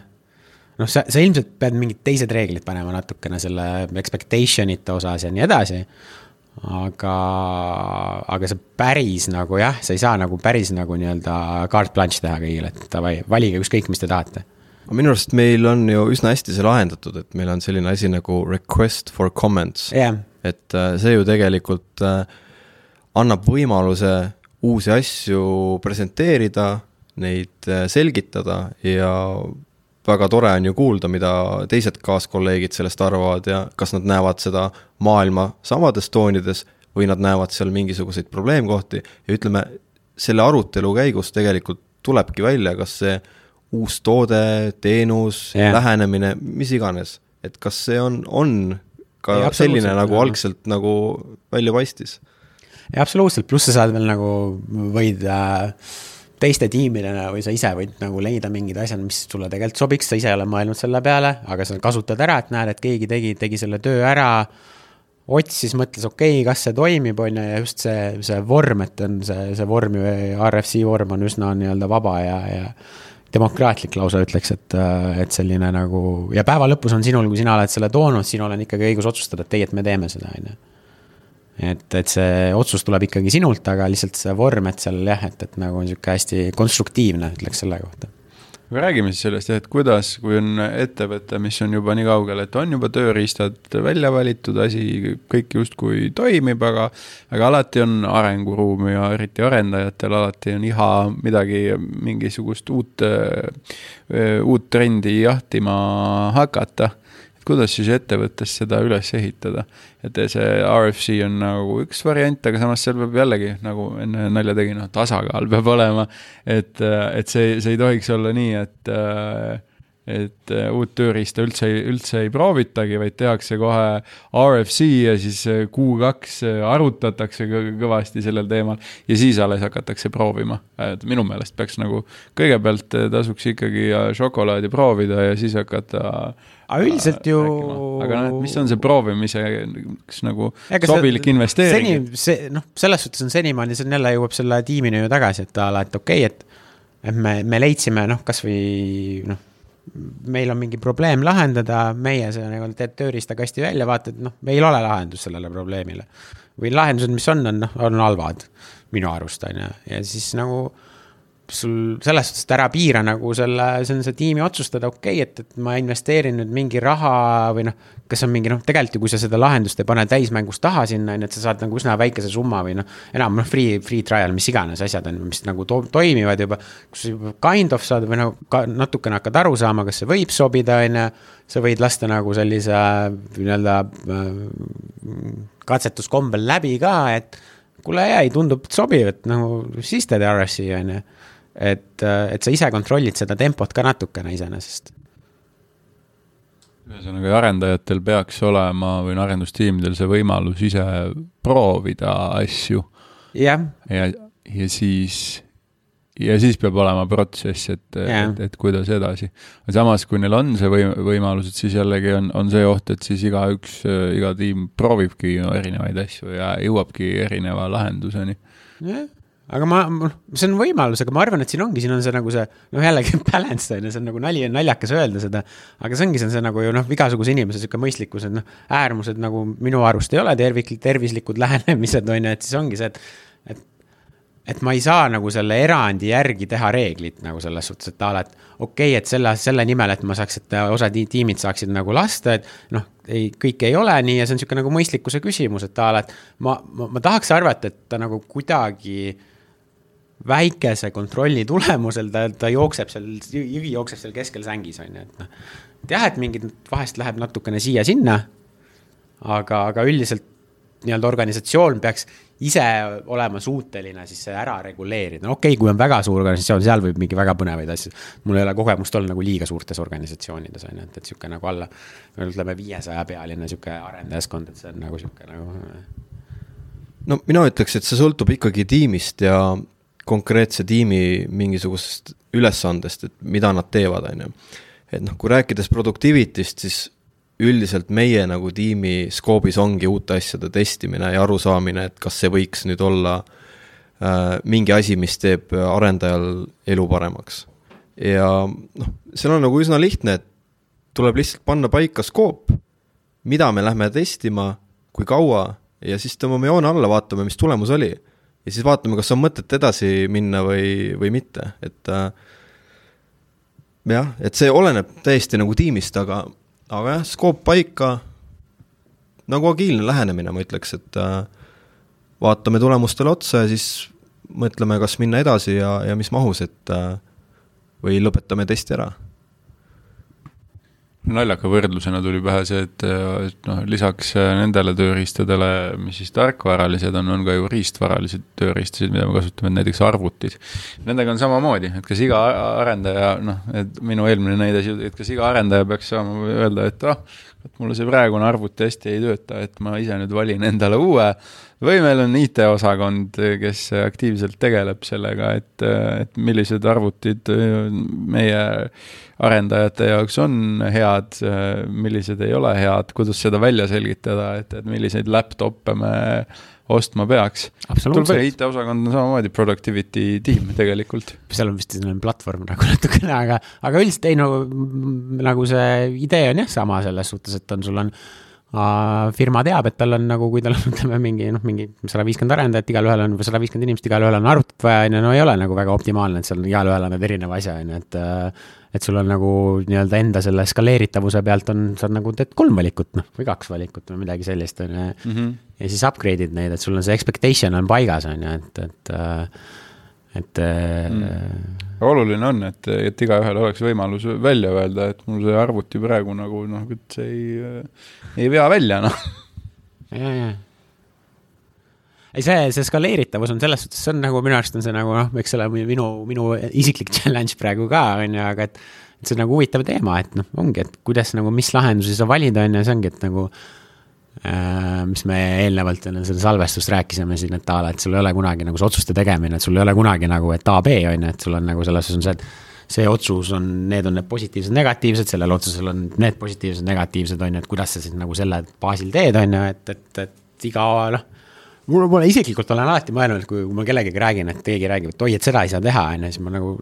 [0.78, 3.66] noh, sa, sa ilmselt pead mingid teised reeglid panema natukene selle
[3.98, 5.82] expectation ite osas ja nii edasi
[6.64, 7.14] aga,
[8.34, 12.38] aga see päris nagu jah, sa ei saa nagu päris nagu nii-öelda carte blanche teha
[12.42, 14.44] kõigile, et davai, valige ükskõik, mis te tahate.
[14.90, 18.42] minu arust meil on ju üsna hästi see lahendatud, et meil on selline asi nagu
[18.48, 20.16] request for comments yeah..
[20.42, 22.24] et äh, see ju tegelikult äh,
[23.18, 24.14] annab võimaluse
[24.64, 26.78] uusi asju presenteerida,
[27.22, 29.12] neid äh, selgitada ja
[30.08, 31.32] väga tore on ju kuulda, mida
[31.70, 34.68] teised kaaskolleegid sellest arvavad ja kas nad näevad seda
[35.04, 36.64] maailma samades toonides
[36.96, 39.64] või nad näevad seal mingisuguseid probleemkohti ja ütleme,
[40.18, 43.18] selle arutelu käigus tegelikult tulebki välja, kas see
[43.76, 48.52] uus toode, teenus yeah., lähenemine, mis iganes, et kas see on, on
[49.24, 50.92] ka ja, selline, nagu algselt nagu
[51.52, 52.18] välja paistis.
[52.96, 54.30] absoluutselt, pluss sa saad veel nagu,
[54.94, 55.74] võid äh,
[56.42, 60.18] teiste tiimidena või sa ise võid nagu leida mingid asjad, mis sulle tegelikult sobiks, sa
[60.18, 63.34] ise ei ole mõelnud selle peale, aga sa kasutad ära, et näed, et keegi tegi,
[63.38, 64.30] tegi selle töö ära.
[65.28, 69.00] otsis, mõtles, okei okay,, kas see toimib, on ju, ja just see, see vorm, et
[69.04, 70.06] on see, see vorm ju,
[70.48, 72.70] RFC vorm on üsna nii-öelda vaba ja, ja
[73.34, 74.78] demokraatlik lausa ütleks, et,
[75.20, 76.00] et selline nagu
[76.32, 79.44] ja päeva lõpus on sinul, kui sina oled selle toonud, sinul on ikkagi õigus otsustada,
[79.44, 80.56] et ei, et me teeme seda, on ju
[81.58, 85.42] et, et see otsus tuleb ikkagi sinult, aga lihtsalt see vorm, et seal jah, et,
[85.48, 88.12] et nagu niisugune hästi konstruktiivne, ütleks selle kohta.
[88.68, 92.42] Aga räägime siis sellest jah, et kuidas, kui on ettevõte, mis on juba nii kaugel,
[92.42, 96.90] et on juba tööriistad välja valitud, asi kõik justkui toimib, aga
[97.32, 103.06] aga alati on arenguruumi ja eriti arendajatel alati on iha midagi, mingisugust uut,
[104.44, 105.78] uut trendi jahtima
[106.36, 106.92] hakata
[107.48, 109.64] kuidas siis ettevõttes seda üles ehitada.
[110.04, 114.54] et see RFC on nagu üks variant, aga samas seal peab jällegi, nagu enne nalja
[114.58, 116.06] tegin, noh, tasakaal peab olema.
[116.46, 118.94] et, et see, see ei tohiks olla nii, et
[120.08, 124.00] et uut tööriista üldse, üldse ei proovitagi, vaid tehakse kohe
[124.32, 125.42] RFC ja siis
[125.74, 128.78] Q2 äh, arutatakse kõvasti sellel teemal
[129.08, 130.60] ja siis alles hakatakse proovima.
[130.78, 132.04] et minu meelest peaks nagu
[132.38, 136.32] kõigepealt tasuks ikkagi šokolaadi proovida ja siis hakata
[136.68, 137.40] aga üldiselt ju.
[138.04, 139.42] aga noh, et mis on see proovimise,
[140.08, 141.88] kas nagu Ega sobilik see, investeering?
[141.88, 145.48] seni, see noh, selles suhtes on senimaani, see on jälle jõuab selle tiimini ju tagasi,
[145.48, 146.48] et a la, et okei okay,, et
[147.08, 149.44] et me, me leidsime noh, kasvõi noh,
[150.28, 154.66] meil on mingi probleem lahendada, meie see nagu teed tööriistakasti välja, vaatad, noh, meil ei
[154.66, 156.08] ole lahendust sellele probleemile.
[156.58, 158.44] või lahendused, mis on, on noh, on halvad
[158.94, 160.68] minu arust on ju, ja siis nagu
[161.50, 165.24] sul selles suhtes, et ära piira nagu selle, see on see tiimi otsustada, okei okay,,
[165.24, 167.12] et, et ma investeerin nüüd mingi raha
[167.56, 167.76] või noh,
[168.08, 171.16] kas on mingi noh, tegelikult ju kui sa seda lahendust ei pane täismängus taha sinna,
[171.16, 174.04] on ju, et sa saad nagu üsna väikese summa või noh, enam noh, free, free
[174.06, 176.60] trial, mis iganes asjad on, mis nagu to toimivad juba,
[176.92, 180.34] kus sa juba kind of saad või ka natukene hakkad aru saama, kas see võib
[180.34, 181.10] sobida, on ju,
[181.48, 182.80] sa võid lasta nagu sellise
[183.38, 184.26] nii-öelda äh,
[185.68, 187.40] katsetuskombel läbi ka, et
[187.84, 191.06] kuule, ei, tundub sobiv, et nagu siis teed RSi, on ju
[191.58, 194.92] et, et sa ise kontrollid seda tempot ka natukene iseenesest.
[196.88, 200.84] ühesõnaga, arendajatel peaks olema või no arendustiimidel see võimalus ise
[201.44, 202.84] proovida asju.
[203.36, 203.66] jah.
[203.90, 205.18] ja, ja siis,
[206.18, 209.28] ja siis peab olema protsess, et, et, et kuidas edasi.
[209.74, 213.04] samas, kui neil on see võim-, võimalus, et siis jällegi on, on see oht, et
[213.04, 213.82] siis igaüks,
[214.16, 218.38] iga tiim proovibki erinevaid asju ja jõuabki erineva lahenduseni.
[218.86, 219.08] jah
[219.48, 219.78] aga ma,
[220.36, 222.44] see on võimalus, aga ma arvan, et siin ongi, siin on see nagu see,
[222.76, 225.42] noh jällegi balance on ju, see on nagu nali, naljakas öelda seda.
[225.84, 228.58] aga see ongi, see on see nagu ju noh, igasuguse inimese sihuke mõistlikkus, et noh,
[228.80, 232.92] äärmused nagu minu arust ei ole tervik-, tervislikud lähenemised on ju, et siis ongi see,
[232.92, 233.00] et.
[233.54, 233.64] et,
[234.52, 238.12] et ma ei saa nagu selle erandi järgi teha reeglit nagu selles suhtes, et a
[238.16, 241.72] la, et okei okay,, et selle, selle nimel, et ma saaks, et osa tiimid saaksid
[241.72, 245.22] nagu lasta, et noh ei, kõik ei ole nii ja see on niisugune nagu mõistlikkuse
[245.24, 246.12] küsimus, et a la, et
[246.44, 249.14] ma, ma, ma tahaks arvata, et ta nagu kuidagi
[250.26, 255.20] väikese kontrolli tulemusel ta, ta jookseb seal, jüvi jookseb seal keskel sängis, on ju, et
[255.22, 255.28] noh.
[255.84, 258.18] et jah, et mingid, vahest läheb natukene siia-sinna,
[259.36, 260.26] aga, aga üldiselt
[260.84, 262.04] nii-öelda organisatsioon peaks
[262.46, 262.62] ise
[263.10, 267.00] olema suuteline siis ära reguleerida, no okei okay,, kui on väga suur organisatsioon, seal võib
[267.02, 267.90] mingi väga põnevaid asju.
[268.24, 271.50] mul ei ole kogemust olnud nagu liiga suurtes organisatsioonides on ju, et, et sihuke nagu
[271.50, 271.66] alla,
[272.26, 275.56] ütleme viiesaja pealine sihuke arendajaskond, et see on nagu sihuke nagu.
[277.10, 279.40] no mina ütleks, et see sõltub ikkagi tiimist ja
[280.08, 284.30] konkreetse tiimi mingisugusest ülesandest, et mida nad teevad, on ju.
[284.92, 286.78] et noh, kui rääkides productivity'st, siis
[287.38, 292.64] üldiselt meie nagu tiimi skoobis ongi uute asjade testimine ja arusaamine, et kas see võiks
[292.66, 297.44] nüüd olla äh, mingi asi, mis teeb arendajal elu paremaks.
[298.00, 300.26] ja noh, seal on nagu üsna lihtne, et
[300.96, 302.50] tuleb lihtsalt panna paika skoop,
[303.28, 304.54] mida me lähme testima,
[304.92, 305.52] kui kaua
[305.84, 307.92] ja siis tõmbame joone alla, vaatame, mis tulemus oli
[308.48, 312.08] ja siis vaatame, kas on mõtet edasi minna või, või mitte, et äh,
[313.92, 316.22] jah, et see oleneb täiesti nagu tiimist, aga,
[316.72, 317.98] aga jah, skoop paika,
[319.28, 321.20] nagu agiilne lähenemine, ma ütleks, et äh,
[322.24, 323.88] vaatame tulemustele otsa ja siis
[324.28, 326.96] mõtleme, kas minna edasi ja, ja mis mahus, et äh,
[327.84, 328.90] või lõpetame testi ära
[331.08, 332.84] naljaka võrdlusena tuli pähe see, et,
[333.28, 339.06] et noh, lisaks nendele tööriistadele, mis siis tarkvaralised on, on ka ju riistvaralised tööriistasid, mida
[339.08, 340.36] me kasutame, näiteks arvutid.
[340.88, 342.20] Nendega on samamoodi, et kas iga
[342.64, 346.98] arendaja, noh, et minu eelmine näide, et kas iga arendaja peaks saama öelda, et ah
[346.98, 350.76] oh,, et mulle see praegune arvuti hästi ei tööta, et ma ise nüüd valin endale
[350.82, 351.06] uue
[351.64, 355.66] või meil on IT-osakond, kes aktiivselt tegeleb sellega, et,
[356.02, 357.30] et millised arvutid
[358.10, 358.42] meie
[359.24, 361.18] arendajate jaoks on head,
[361.68, 365.96] millised ei ole head, kuidas seda välja selgitada, et, et milliseid laptop'e me
[366.68, 367.48] ostma peaks.
[367.80, 371.14] tuleb IT-osakond on samamoodi productivity tiim tegelikult.
[371.32, 374.28] seal on vist selline platvorm nagu natukene, aga, aga üldiselt ei no
[375.24, 375.68] nagu see
[376.04, 377.92] idee on jah sama selles suhtes, et on, sul on
[378.48, 382.36] firma teab, et tal on nagu, kui tal on, ütleme mingi noh, mingi sada viiskümmend
[382.38, 385.20] arendajat, igalühel on, või sada viiskümmend inimest, igalühel on arvutit vaja, on ju, no ei
[385.24, 388.00] ole nagu väga optimaalne, et seal igalühel on need erineva asja, on ju, et
[388.78, 389.28] et sul on nagu
[389.64, 393.94] nii-öelda enda selle skaleeritavuse pealt on, sa nagu teed kolm valikut, noh, või kaks valikut
[393.94, 394.88] või midagi sellist, on ju.
[395.08, 395.30] Mhm.
[395.60, 398.92] ja siis upgrade'id neid, et sul on see expectation on paigas, on ju, et, et
[400.16, 405.80] et mm oluline on, et, et igaühel oleks võimalus välja öelda, et mul see arvuti
[405.82, 407.62] praegu nagu noh, et see ei,
[408.24, 408.96] ei vea välja, noh.
[409.94, 410.32] ja, ja.
[412.14, 414.96] ei, see, see skaleeritavus on selles suhtes, see on nagu minu arust on see nagu
[414.96, 418.60] noh, eks ole, minu, minu isiklik challenge praegu ka, on ju, aga et
[419.04, 422.42] see on nagu huvitav teema, et noh, ongi, et kuidas nagu, mis lahendusi sa valid,
[422.42, 423.46] on ju, see ongi, et nagu äh,
[424.88, 428.12] mis me eelnevalt enne seda salvestust rääkisime siin, et a la, et sul ei ole
[428.16, 431.06] kunagi nagu see otsuste tegemine, et sul ei ole kunagi nagu, et A, B, on
[431.06, 433.96] ju, et sul on nagu selles suhtes on see, et see otsus on, need on
[433.96, 437.94] need positiivsed, negatiivsed, sellel otsusel on need positiivsed, negatiivsed, on ju, et kuidas sa siis
[437.96, 441.06] nagu selle baasil teed, on ju, et, et, et iga noh,
[441.68, 445.14] mul, ma isiklikult olen alati mõelnud, kui ma kellegagi räägin, et keegi räägib, et oi,
[445.18, 446.54] et seda ei saa teha, on ju, siis ma nagu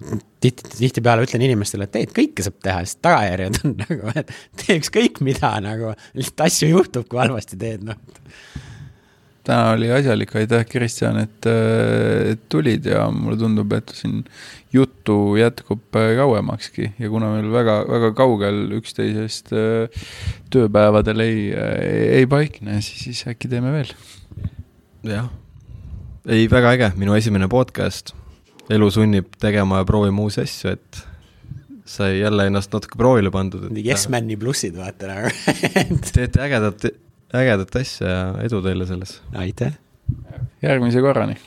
[0.42, 4.32] tihti, tihtipeale ütlen inimestele, et ei, et kõike saab teha, sest tagajärjed on nagu, et
[4.62, 8.00] tee ükskõik mida nagu, lihtsalt asju juhtub, kui halvasti teed, noh
[9.46, 14.24] täna oli asjalik, aitäh, Kristjan, et, äh, tulid ja mulle tundub, et siin
[14.74, 20.04] juttu jätkub äh, kauemakski ja kuna meil väga, väga kaugel üksteisest äh,
[20.54, 21.48] tööpäevadel ei,
[22.20, 23.94] ei paikne, siis äkki teeme veel.
[25.11, 25.28] Jah,
[26.26, 28.14] ei, väga äge, minu esimene podcast.
[28.70, 31.02] elu sunnib tegema ja proovima uusi asju, et
[31.86, 33.68] sai jälle ennast natuke proovile pandud.
[33.78, 35.30] Yes Mani plussid, vaata nagu
[36.14, 36.88] teete ägedat
[37.34, 39.20] ägedat asja ja edu teile selles!
[39.34, 39.78] aitäh!
[40.62, 41.38] järgmise korrani!